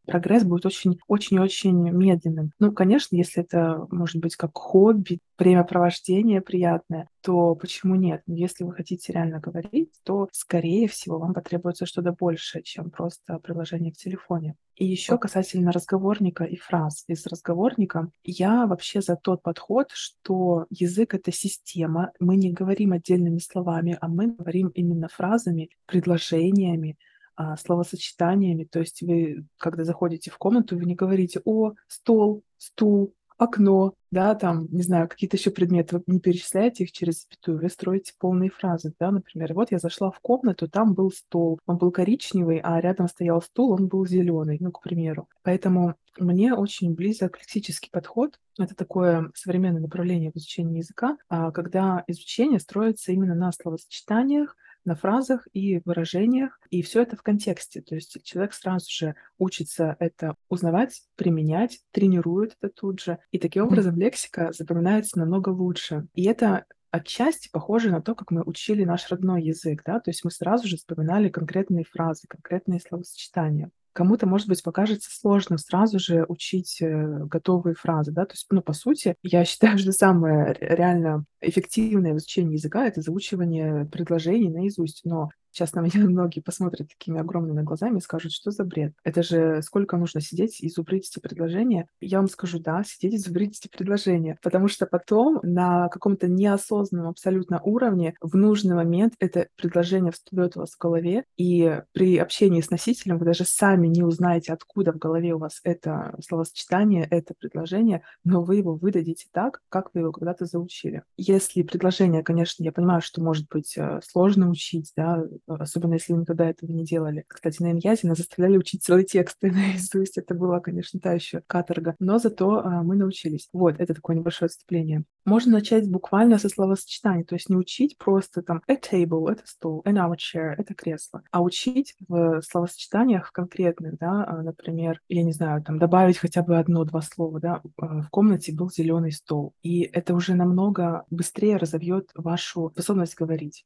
прогресс 0.06 0.44
будет 0.44 0.66
очень, 0.66 1.00
очень-очень 1.08 1.89
медленным. 1.92 2.52
Ну, 2.60 2.72
конечно, 2.72 3.16
если 3.16 3.44
это 3.44 3.88
может 3.89 4.18
быть 4.18 4.36
как 4.36 4.52
хобби, 4.54 5.20
времяпровождение 5.38 6.42
приятное, 6.42 7.10
то 7.22 7.56
почему 7.56 7.96
нет? 7.96 8.22
Но 8.28 8.36
если 8.36 8.63
вы 8.63 8.74
хотите 8.74 9.13
реально 9.13 9.39
говорить, 9.39 9.92
то, 10.04 10.30
скорее 10.32 10.88
всего, 10.88 11.20
вам 11.20 11.34
потребуется 11.34 11.86
что-то 11.86 12.16
большее, 12.18 12.63
чем 12.63 12.92
просто 12.92 13.39
приложение 13.39 13.92
в 13.92 13.98
телефоне. 13.98 14.56
И 14.76 14.86
еще 14.86 15.20
касательно 15.20 15.72
разговорника 15.72 16.46
и 16.46 16.56
фраз 16.56 17.04
из 17.08 17.28
разговорника, 17.28 18.10
я 18.24 18.66
вообще 18.66 19.02
за 19.02 19.16
тот 19.16 19.44
подход, 19.44 19.89
что 19.94 20.66
язык— 20.72 21.13
это 21.16 21.32
система, 21.32 22.12
мы 22.19 22.38
не 22.38 22.52
говорим 22.52 22.92
отдельными 22.92 23.38
словами, 23.38 23.98
а 24.02 24.08
мы 24.08 24.27
говорим 24.27 24.69
именно 24.69 25.10
фразами, 25.10 25.69
предложениями, 25.86 26.98
а, 27.36 27.58
словосочетаниями. 27.58 28.65
То 28.65 28.79
есть 28.79 29.02
вы, 29.02 29.46
когда 29.58 29.84
заходите 29.84 30.31
в 30.31 30.38
комнату, 30.38 30.77
вы 30.77 30.86
не 30.86 30.96
говорите 30.96 31.42
«о, 31.46 31.73
стол», 31.88 32.44
«стул», 32.58 33.13
окно, 33.38 33.94
да, 34.12 34.36
там, 34.36 34.67
не 34.71 34.84
знаю, 34.84 35.08
какие-то 35.08 35.38
еще 35.38 35.52
предметы, 35.52 35.98
вы 35.98 36.04
не 36.08 36.19
перечисляете 36.19 36.84
их 36.84 36.92
через 36.92 37.23
запятую, 37.23 37.60
вы 37.60 37.69
строите 37.69 38.13
полные 38.17 38.50
фразы, 38.50 38.94
да, 39.00 39.12
например, 39.12 39.54
вот 39.54 39.71
я 39.71 39.79
зашла 39.79 40.12
в 40.12 40.19
комнату, 40.19 40.67
там 40.67 40.94
был 40.94 41.12
стол, 41.12 41.60
он 41.65 41.77
был 41.77 41.92
коричневый, 41.92 42.60
а 42.60 42.79
рядом 42.79 43.08
стоял 43.08 43.42
стул, 43.42 43.71
он 43.71 43.88
был 43.88 44.06
зеленый, 44.06 44.58
ну, 44.60 44.71
к 44.71 44.81
примеру. 44.81 45.27
Поэтому 45.44 45.96
мне 46.17 46.54
очень 46.54 46.94
близок 46.94 47.40
лексический 47.40 47.90
подход. 47.92 48.40
Это 48.60 48.75
такое 48.75 49.31
современное 49.34 49.81
направление 49.81 50.31
в 50.31 50.38
изучении 50.38 50.77
языка, 50.77 51.17
а, 51.27 51.52
когда 51.52 52.04
изучение 52.08 52.60
строится 52.60 53.12
именно 53.12 53.34
на 53.34 53.52
словосочетаниях, 53.52 54.56
на 54.86 54.96
фразах 54.96 55.48
и 55.54 55.81
выражениях, 55.86 56.60
и 56.69 56.81
все 56.81 57.02
это 57.02 57.15
в 57.15 57.23
контексте. 57.23 57.81
То 57.81 57.96
есть 57.96 58.23
человек 58.23 58.54
сразу 58.54 58.90
же 58.90 59.15
учится 59.38 59.96
это 60.00 60.36
узнавать, 60.50 61.04
применять, 61.15 61.79
тренирует 61.92 62.56
это 62.60 62.73
тут 62.73 63.02
же, 63.02 63.19
и 63.31 63.40
таким 63.40 63.65
образом 63.65 63.98
лексика 63.98 64.52
запоминается 64.52 65.19
намного 65.19 65.50
лучше. 65.50 66.08
И 66.13 66.25
это 66.25 66.65
отчасти 66.92 67.50
похоже 67.52 67.90
на 67.90 68.02
то, 68.02 68.13
как 68.13 68.29
мы 68.29 68.44
учили 68.44 68.84
наш 68.84 69.10
родной 69.10 69.44
язык, 69.44 69.81
да, 69.84 70.00
то 70.00 70.12
есть 70.12 70.23
мы 70.23 70.29
сразу 70.29 70.67
же 70.67 70.77
вспоминали 70.77 71.29
конкретные 71.29 71.86
фразы, 71.86 72.27
конкретные 72.27 72.79
словосочетания. 72.79 73.71
Кому-то, 73.94 74.25
может 74.25 74.48
быть, 74.48 74.63
покажется 74.63 75.10
сложно 75.12 75.58
сразу 75.58 76.00
же 76.00 76.25
учить 76.27 76.81
э, 76.81 77.25
готовые 77.25 77.75
фразы, 77.75 78.12
да, 78.12 78.25
то 78.25 78.33
есть, 78.33 78.48
ну, 78.50 78.62
по 78.62 78.73
сути, 78.73 79.15
я 79.21 79.46
считаю, 79.46 79.77
что 79.77 79.91
самое 79.91 80.58
реально 80.60 81.25
эффективное 81.41 82.13
в 82.13 82.17
изучении 82.17 82.54
языка— 82.54 82.85
это 82.87 83.02
заучивание 83.02 83.85
предложений 83.85 84.50
наизусть, 84.50 85.02
но 85.06 85.29
Сейчас 85.54 85.73
на 85.73 85.81
меня 85.81 85.91
многие 86.10 86.39
посмотрят 86.39 86.89
такими 86.89 87.19
огромными 87.19 87.62
глазами 87.62 87.99
и 87.99 88.01
скажут, 88.01 88.31
что 88.31 88.49
за 88.49 88.63
бред. 88.63 88.93
Это 89.04 89.21
же 89.21 89.62
сколько 89.62 89.97
нужно 89.97 90.19
сидеть 90.19 90.60
и 90.62 90.69
зубрить 90.69 91.10
эти 91.10 91.19
предложения. 91.19 91.87
Я 92.01 92.17
вам 92.17 92.27
скажу, 92.27 92.60
да, 92.60 92.83
сидеть 92.83 93.13
и 93.13 93.17
зубрить 93.17 93.60
эти 93.60 93.69
предложения. 93.69 94.37
Потому 94.41 94.67
что 94.67 94.87
потом 94.87 95.39
на 95.43 95.89
каком-то 95.89 96.27
неосознанном 96.27 97.10
абсолютно 97.10 97.62
уровне 97.62 98.15
в 98.19 98.35
нужный 98.35 98.75
момент 98.75 99.13
это 99.19 99.47
предложение 99.56 100.12
всплывет 100.12 100.58
у 100.58 100.62
вас 100.62 100.71
в 100.71 100.79
голове, 100.79 101.25
и 101.37 101.81
при 101.91 102.17
общении 102.17 102.62
с 102.62 102.71
носителем 102.71 103.19
вы 103.19 103.25
даже 103.25 103.45
сами 103.45 103.87
не 103.87 104.01
узнаете, 104.01 104.54
откуда 104.54 104.91
в 104.91 104.97
голове 104.97 105.33
у 105.33 105.39
вас 105.39 105.60
это 105.63 106.15
словосочетание, 106.25 107.08
это 107.10 107.35
предложение, 107.37 108.01
но 108.23 108.41
вы 108.41 108.56
его 108.56 108.75
выдадите 108.75 109.27
так, 109.31 109.62
как 109.69 109.91
вы 109.93 110.01
его 110.01 110.12
когда-то 110.12 110.45
заучили. 110.45 111.04
Если 111.17 111.62
предложение, 111.62 112.23
конечно, 112.23 112.63
я 112.63 112.71
понимаю, 112.71 113.01
что 113.01 113.21
может 113.21 113.47
быть 113.49 113.77
э, 113.77 113.99
сложно 114.04 114.49
учить, 114.49 114.91
да, 114.95 115.23
особенно 115.48 115.94
если 115.94 116.13
никогда 116.13 116.50
этого 116.50 116.71
не 116.71 116.83
делали. 116.83 117.25
Кстати, 117.27 117.62
на 117.62 117.71
Иньязе 117.71 118.08
нас 118.08 118.17
заставляли 118.17 118.58
учить 118.58 118.83
целые 118.83 119.06
тексты 119.06 119.52
наизусть. 119.52 120.17
Это 120.17 120.33
была, 120.33 120.60
конечно, 120.60 121.00
та 121.00 121.13
еще 121.13 121.41
каторга. 121.48 121.96
Но 122.00 122.19
зато 122.19 122.60
а, 122.63 122.83
мы 122.83 122.96
научились. 122.96 123.50
Вот, 123.54 123.75
это 123.79 123.94
такое 123.94 124.15
небольшое 124.15 124.48
отступление. 124.48 125.04
Можно 125.25 125.54
начать 125.54 125.89
буквально 125.89 126.37
со 126.37 126.50
словосочетаний, 126.50 127.23
то 127.23 127.35
есть 127.35 127.50
не 127.50 127.56
учить 127.56 127.98
просто 127.98 128.41
там 128.41 128.62
a 128.67 128.75
table— 128.75 129.31
это 129.31 129.44
стол, 129.46 129.81
an 129.85 129.96
armchair— 129.96 130.54
это 130.58 130.73
кресло, 130.73 131.23
а 131.31 131.41
учить 131.41 131.96
в 132.10 132.41
словосочетаниях 132.41 133.31
конкретных, 133.31 133.98
да, 133.98 134.25
а, 134.25 134.41
например, 134.41 135.00
я 135.08 135.23
не 135.23 135.31
знаю, 135.31 135.63
там 135.63 135.79
добавить 135.79 136.17
хотя 136.17 136.44
бы 136.44 136.58
одно-два 136.58 137.02
слова, 137.02 137.39
да, 137.39 137.62
в 137.77 138.10
комнате 138.12 138.54
был 138.54 138.69
зеленый 138.69 139.13
стол, 139.13 139.54
и 139.63 139.83
это 139.83 140.13
уже 140.13 140.35
намного 140.35 141.06
быстрее 141.10 141.56
разовьет 141.56 142.10
вашу 142.15 142.71
способность 142.71 143.15
говорить. 143.15 143.65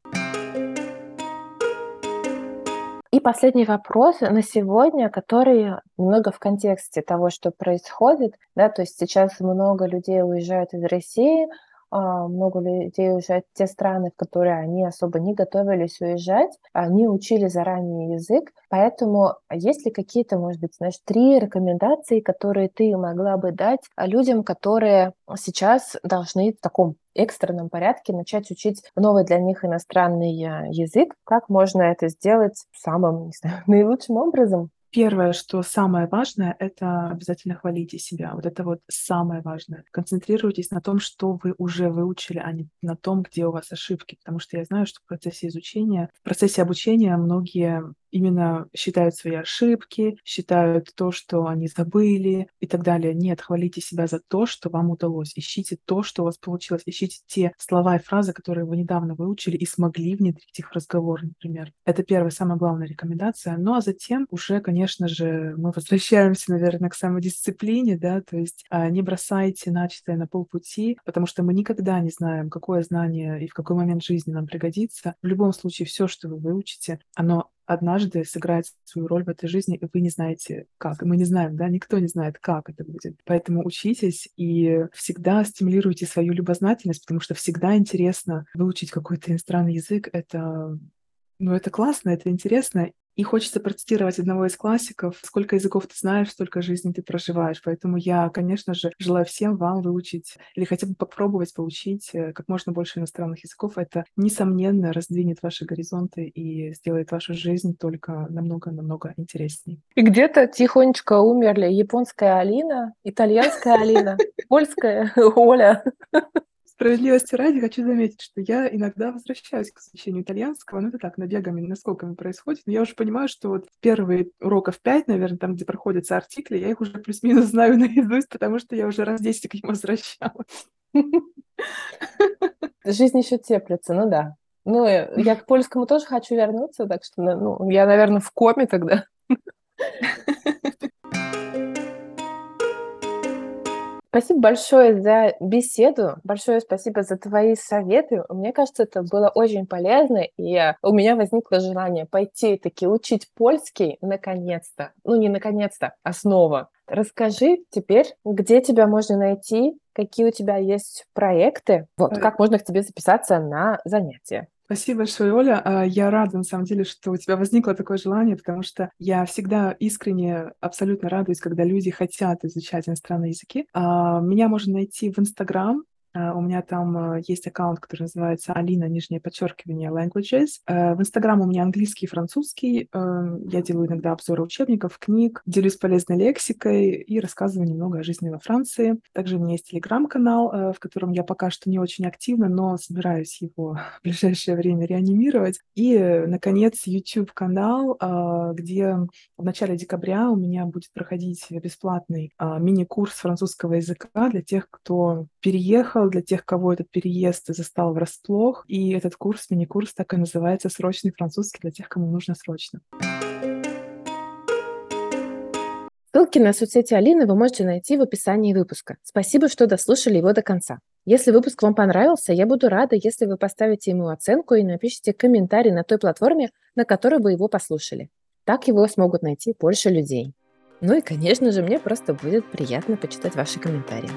И 3.18 3.20
последний 3.20 3.66
вопрос 3.66 4.22
на 4.22 4.44
сегодня, 4.44 5.10
который 5.10 5.72
немного 5.98 6.32
в 6.32 6.38
контексте 6.38 7.02
того, 7.02 7.32
что 7.32 7.50
происходит. 7.50 8.36
Да, 8.56 8.70
то 8.70 8.84
есть 8.84 9.00
сейчас 9.00 9.40
много 9.40 9.88
людей 9.88 10.22
уезжают 10.22 10.76
из 10.76 10.84
России, 10.84 11.48
много 11.92 12.60
людей 12.60 13.12
уезжают 13.12 13.46
в 13.54 13.58
те 13.58 13.68
страны, 13.68 14.12
в 14.12 14.18
которые 14.18 14.56
они 14.56 14.86
особо 14.86 15.20
не 15.20 15.34
готовились 15.34 16.02
уезжать, 16.02 16.52
они 16.74 17.08
учили 17.08 17.48
заранее 17.48 18.14
язык, 18.14 18.52
поэтому 18.70 19.36
есть 19.52 19.86
ли 19.86 19.92
какие-то, 19.92 20.38
может 20.38 20.62
быть, 20.62 20.76
знаешь, 20.76 21.00
три 21.06 21.40
рекомендации, 21.40 22.20
которые 22.20 22.70
ты 22.70 22.96
могла 22.98 23.38
бы 23.38 23.52
дать 23.52 23.82
людям, 23.98 24.44
которые 24.44 25.14
сейчас 25.38 25.96
должны 26.04 26.54
в 26.54 26.60
таком 26.62 26.96
экстренном 27.16 27.70
порядке 27.70 28.14
начать 28.14 28.52
учить 28.52 28.84
новый 28.96 29.26
для 29.26 29.40
них 29.40 29.66
иностранный 29.66 30.34
э, 30.44 30.68
язык? 30.70 31.16
Как 31.24 31.50
можно 31.50 31.82
это 31.82 32.10
сделать 32.10 32.66
самым, 32.74 33.28
не 33.28 33.34
знаю, 33.34 33.64
наилучшим 33.68 34.18
образом? 34.18 34.70
Первое, 34.92 35.34
что 35.34 35.62
самое 35.64 36.08
важное, 36.08 36.56
это 36.60 37.10
обязательно 37.10 37.56
хвалите 37.56 38.00
себя. 38.00 38.32
Вот 38.34 38.46
это 38.46 38.64
вот 38.64 38.80
самое 38.88 39.42
важное. 39.42 39.84
Концентрируйтесь 39.92 40.72
на 40.72 40.82
том, 40.82 41.00
что 41.00 41.40
вы 41.44 41.54
уже 41.58 41.90
выучили, 41.90 42.40
а 42.40 42.52
не 42.52 42.68
на 42.82 42.96
том, 42.96 43.24
где 43.24 43.46
у 43.46 43.52
вас 43.52 43.72
ошибки. 43.72 44.18
Потому 44.24 44.40
что 44.40 44.58
я 44.58 44.64
знаю, 44.64 44.86
что 44.86 45.02
в 45.02 45.06
процессе 45.08 45.48
изучения, 45.48 46.10
в 46.14 46.24
процессе 46.24 46.62
обучения 46.62 47.16
многие 47.18 47.84
именно 48.18 48.68
считают 48.76 49.16
свои 49.16 49.36
ошибки, 49.36 50.18
считают 50.26 50.92
то, 50.96 51.12
что 51.12 51.46
они 51.46 51.68
забыли 51.68 52.48
и 52.60 52.68
так 52.68 52.84
далее. 52.84 53.14
Нет, 53.14 53.42
хвалите 53.42 53.80
себя 53.82 54.08
за 54.08 54.20
то, 54.20 54.46
что 54.46 54.70
вам 54.70 54.90
удалось. 54.90 55.34
Ищите 55.36 55.78
то, 55.86 56.04
что 56.04 56.24
у 56.24 56.26
вас 56.26 56.38
получилось. 56.38 56.84
Ищите 56.86 57.20
те 57.28 57.52
слова 57.58 57.96
и 57.96 58.00
фразы, 58.00 58.34
которые 58.34 58.66
вы 58.66 58.78
недавно 58.78 59.14
выучили 59.14 59.56
и 59.56 59.66
смогли 59.66 60.16
внедрить 60.16 60.58
их 60.58 60.70
в 60.70 60.74
разговор, 60.74 61.22
например. 61.22 61.72
Это 61.86 62.04
первая, 62.04 62.32
самая 62.32 62.58
главная 62.58 62.88
рекомендация. 62.88 63.58
Ну 63.58 63.76
а 63.76 63.82
затем 63.82 64.28
уже, 64.32 64.60
конечно 64.62 65.08
же, 65.08 65.54
мы 65.58 65.72
возвращаемся, 65.72 66.52
наверное, 66.52 66.90
к 66.90 66.96
самодисциплине, 66.96 67.98
да, 67.98 68.22
то 68.22 68.38
есть 68.38 68.66
а, 68.70 68.90
не 68.90 69.02
бросайте 69.02 69.72
начатое 69.72 70.18
на 70.18 70.28
полпути, 70.28 70.98
потому 71.06 71.28
что 71.28 71.44
мы 71.44 71.54
никогда 71.54 72.00
не 72.00 72.10
знаем, 72.10 72.50
какое 72.50 72.82
знание 72.82 73.44
и 73.44 73.48
в 73.48 73.54
какой 73.54 73.76
момент 73.76 74.04
жизни 74.04 74.32
нам 74.32 74.48
пригодится. 74.48 75.16
В 75.22 75.28
любом 75.28 75.54
случае, 75.54 75.86
все, 75.86 76.08
что 76.08 76.30
вы 76.30 76.38
выучите, 76.38 77.00
оно 77.16 77.50
однажды 77.68 78.24
сыграть 78.24 78.74
свою 78.86 79.08
роль 79.08 79.24
в 79.24 79.30
этой 79.30 79.48
жизни, 79.48 79.78
и 79.78 79.86
вы 79.92 80.02
не 80.02 80.10
знаете 80.10 80.66
как. 80.78 81.04
Мы 81.04 81.18
не 81.18 81.26
знаем, 81.26 81.56
да, 81.56 81.68
никто 81.68 82.00
не 82.00 82.08
знает, 82.08 82.40
как 82.40 82.70
это 82.70 82.84
будет. 82.84 83.20
Поэтому 83.26 83.64
учитесь 83.66 84.30
и 84.38 84.86
всегда 84.94 85.44
стимулируйте 85.44 86.06
свою 86.06 86.34
любознательность, 86.34 87.04
потому 87.04 87.20
что 87.20 87.36
всегда 87.36 87.76
интересно 87.76 88.46
выучить 88.56 88.90
какой-то 88.90 89.32
иностранный 89.32 89.76
язык. 89.76 90.10
Это 90.12 90.80
ну, 91.40 91.54
это 91.54 91.70
классно, 91.70 92.10
это 92.10 92.30
интересно, 92.30 92.92
и 93.18 93.24
хочется 93.24 93.60
процитировать 93.60 94.20
одного 94.20 94.46
из 94.46 94.56
классиков. 94.56 95.20
Сколько 95.24 95.56
языков 95.56 95.88
ты 95.88 95.96
знаешь, 95.98 96.30
столько 96.30 96.62
жизней 96.62 96.94
ты 96.94 97.02
проживаешь. 97.02 97.62
Поэтому 97.64 97.98
я, 97.98 98.30
конечно 98.30 98.76
же, 98.76 98.92
желаю 99.00 99.26
всем 99.26 99.58
вам 99.58 99.82
выучить 99.82 100.38
или 100.54 100.66
хотя 100.66 100.86
бы 100.86 100.94
попробовать 100.94 101.54
получить 101.54 102.12
э, 102.14 102.32
как 102.32 102.48
можно 102.48 102.72
больше 102.72 103.00
иностранных 103.00 103.44
языков. 103.44 103.78
Это, 103.78 104.06
несомненно, 104.16 104.94
раздвинет 104.94 105.40
ваши 105.42 105.66
горизонты 105.66 106.26
и 106.26 106.74
сделает 106.76 107.12
вашу 107.12 107.34
жизнь 107.34 107.76
только 107.76 108.28
намного-намного 108.30 109.16
интереснее. 109.18 109.80
И 109.96 110.02
где-то 110.02 110.46
тихонечко 110.46 111.20
умерли 111.20 111.66
японская 111.66 112.38
Алина, 112.38 112.94
итальянская 113.04 113.82
Алина, 113.82 114.18
польская 114.48 115.12
Оля. 115.36 115.84
Справедливости 116.78 117.34
ради 117.34 117.60
хочу 117.60 117.84
заметить, 117.84 118.22
что 118.22 118.40
я 118.40 118.68
иногда 118.68 119.12
возвращаюсь 119.12 119.72
к 119.72 119.80
изучению 119.80 120.22
итальянского, 120.22 120.80
ну 120.80 120.90
это 120.90 121.00
так, 121.00 121.18
набегами, 121.18 121.60
наскоками 121.60 122.14
происходит, 122.14 122.62
но 122.68 122.72
я 122.72 122.84
уже 122.84 122.94
понимаю, 122.94 123.28
что 123.28 123.50
вот 123.50 123.66
первые 123.80 124.30
уроков 124.40 124.80
пять, 124.80 125.08
наверное, 125.08 125.40
там, 125.40 125.56
где 125.56 125.66
проходятся 125.66 126.16
артикли, 126.16 126.58
я 126.58 126.70
их 126.70 126.80
уже 126.80 127.00
плюс-минус 127.00 127.46
знаю 127.46 127.80
наизусть, 127.80 128.30
потому 128.30 128.60
что 128.60 128.76
я 128.76 128.86
уже 128.86 129.06
раз 129.06 129.20
10 129.22 129.50
к 129.50 129.54
ним 129.56 129.64
возвращалась. 129.64 130.68
Жизнь 132.86 133.18
еще 133.18 133.40
теплится, 133.40 133.96
ну 133.96 134.08
да. 134.08 134.36
Ну, 134.64 134.86
э, 134.86 135.20
я 135.20 135.36
к 135.36 135.48
польскому 135.48 135.88
тоже 135.88 136.06
хочу 136.06 136.36
вернуться, 136.36 136.86
так 136.86 137.04
что, 137.04 137.24
ну, 137.24 137.72
я, 137.72 137.88
наверное, 137.88 138.20
в 138.20 138.30
коме 138.30 138.68
тогда. 138.68 139.06
Спасибо 144.18 144.40
большое 144.40 145.00
за 145.00 145.36
беседу, 145.40 146.16
большое 146.24 146.60
спасибо 146.60 147.04
за 147.04 147.18
твои 147.18 147.54
советы. 147.54 148.24
Мне 148.30 148.52
кажется, 148.52 148.82
это 148.82 149.04
было 149.04 149.30
очень 149.30 149.68
полезно, 149.68 150.24
и 150.38 150.74
у 150.82 150.92
меня 150.92 151.16
возникло 151.16 151.60
желание 151.60 152.08
пойти 152.08 152.58
таки 152.58 152.88
учить 152.88 153.30
польский 153.36 154.00
наконец-то. 154.02 154.92
Ну, 155.04 155.18
не 155.18 155.30
наконец-то, 155.30 155.94
а 156.02 156.14
снова. 156.14 156.70
Расскажи 156.88 157.58
теперь, 157.70 158.08
где 158.26 158.60
тебя 158.60 158.88
можно 158.88 159.18
найти, 159.18 159.78
какие 159.94 160.26
у 160.26 160.32
тебя 160.32 160.58
есть 160.58 161.06
проекты, 161.14 161.86
вот, 161.96 162.18
как 162.18 162.40
можно 162.40 162.58
к 162.58 162.64
тебе 162.64 162.82
записаться 162.82 163.40
на 163.40 163.80
занятия. 163.86 164.48
Спасибо 164.68 164.98
большое, 165.00 165.34
Оля. 165.34 165.62
А, 165.64 165.86
я 165.86 166.12
рада, 166.12 166.40
на 166.40 166.44
самом 166.44 166.66
деле, 166.66 166.84
что 166.84 167.12
у 167.12 167.18
тебя 167.18 167.38
возникло 167.38 167.74
такое 167.74 167.98
желание, 167.98 168.36
потому 168.36 168.64
что 168.64 168.92
я 169.00 169.24
всегда 169.24 169.72
искренне 169.72 170.52
абсолютно 170.60 171.08
радуюсь, 171.08 171.40
когда 171.40 171.64
люди 171.64 171.90
хотят 171.90 172.44
изучать 172.44 172.90
иностранные 172.90 173.30
языки. 173.30 173.66
А, 173.72 174.20
меня 174.20 174.50
можно 174.50 174.74
найти 174.74 175.10
в 175.10 175.20
Инстаграм, 175.20 175.84
у 176.34 176.42
меня 176.42 176.62
там 176.62 177.16
э, 177.16 177.22
есть 177.28 177.48
аккаунт, 177.48 177.80
который 177.80 178.04
называется 178.04 178.54
Алина, 178.54 178.86
нижнее 178.86 179.22
подчеркивание, 179.22 179.90
languages. 179.90 180.62
Э, 180.66 180.96
в 180.96 181.02
Инстаграм 181.02 181.42
у 181.42 181.46
меня 181.46 181.64
английский 181.64 182.06
и 182.06 182.10
французский. 182.10 182.90
Я 182.94 183.62
делаю 183.62 183.88
иногда 183.88 184.12
обзоры 184.12 184.44
учебников, 184.44 184.98
книг, 185.00 185.42
делюсь 185.46 185.76
полезной 185.76 186.18
лексикой 186.18 186.92
и 186.92 187.20
рассказываю 187.20 187.70
немного 187.70 188.00
о 188.00 188.04
жизни 188.04 188.30
во 188.30 188.40
Франции. 188.40 189.00
Также 189.14 189.38
у 189.38 189.40
меня 189.40 189.54
есть 189.54 189.70
телеграм-канал, 189.70 190.74
в 190.74 190.80
котором 190.80 191.12
я 191.12 191.24
пока 191.24 191.50
что 191.50 191.70
не 191.70 191.80
очень 191.80 192.06
активна, 192.06 192.50
но 192.50 192.78
собираюсь 192.78 193.42
его 193.42 193.80
в 194.00 194.04
ближайшее 194.04 194.56
время 194.58 194.86
реанимировать. 194.86 195.60
И, 195.76 195.98
наконец, 195.98 196.84
YouTube-канал, 196.86 197.98
где 198.54 198.98
в 199.38 199.44
начале 199.44 199.78
декабря 199.78 200.30
у 200.30 200.36
меня 200.36 200.66
будет 200.66 200.92
проходить 200.94 201.46
бесплатный 201.50 202.32
мини-курс 202.40 203.14
французского 203.14 203.74
языка 203.74 204.30
для 204.30 204.42
тех, 204.42 204.70
кто 204.70 205.28
переехал, 205.42 206.07
для 206.10 206.22
тех, 206.22 206.46
кого 206.46 206.74
этот 206.74 206.90
переезд 206.90 207.48
застал 207.48 207.94
врасплох. 207.94 208.66
И 208.68 208.92
этот 208.92 209.16
курс, 209.16 209.50
мини-курс, 209.50 209.94
так 209.94 210.14
и 210.14 210.18
называется 210.18 210.70
«Срочный 210.70 211.12
французский» 211.12 211.60
для 211.62 211.72
тех, 211.72 211.90
кому 211.90 212.10
нужно 212.12 212.36
срочно. 212.36 212.82
Ссылки 216.18 216.40
на 216.40 216.52
соцсети 216.52 216.96
Алины 216.96 217.28
вы 217.28 217.36
можете 217.36 217.64
найти 217.64 217.96
в 217.96 218.02
описании 218.02 218.54
выпуска. 218.54 218.98
Спасибо, 219.04 219.48
что 219.50 219.68
дослушали 219.68 220.18
его 220.18 220.34
до 220.34 220.42
конца. 220.42 220.80
Если 221.06 221.32
выпуск 221.32 221.62
вам 221.62 221.76
понравился, 221.76 222.34
я 222.34 222.46
буду 222.46 222.70
рада, 222.70 222.96
если 222.96 223.26
вы 223.28 223.38
поставите 223.38 223.92
ему 223.92 224.08
оценку 224.08 224.56
и 224.56 224.64
напишите 224.64 225.14
комментарий 225.14 225.72
на 225.72 225.84
той 225.84 226.00
платформе, 226.00 226.50
на 226.76 226.86
которой 226.86 227.20
вы 227.22 227.34
его 227.34 227.48
послушали. 227.48 228.10
Так 228.46 228.68
его 228.68 228.88
смогут 228.88 229.22
найти 229.22 229.56
больше 229.60 229.90
людей. 229.90 230.34
Ну 230.82 230.98
и, 230.98 231.02
конечно 231.02 231.52
же, 231.52 231.62
мне 231.62 231.80
просто 231.80 232.14
будет 232.14 232.46
приятно 232.52 232.98
почитать 232.98 233.36
ваши 233.36 233.60
комментарии. 233.60 234.10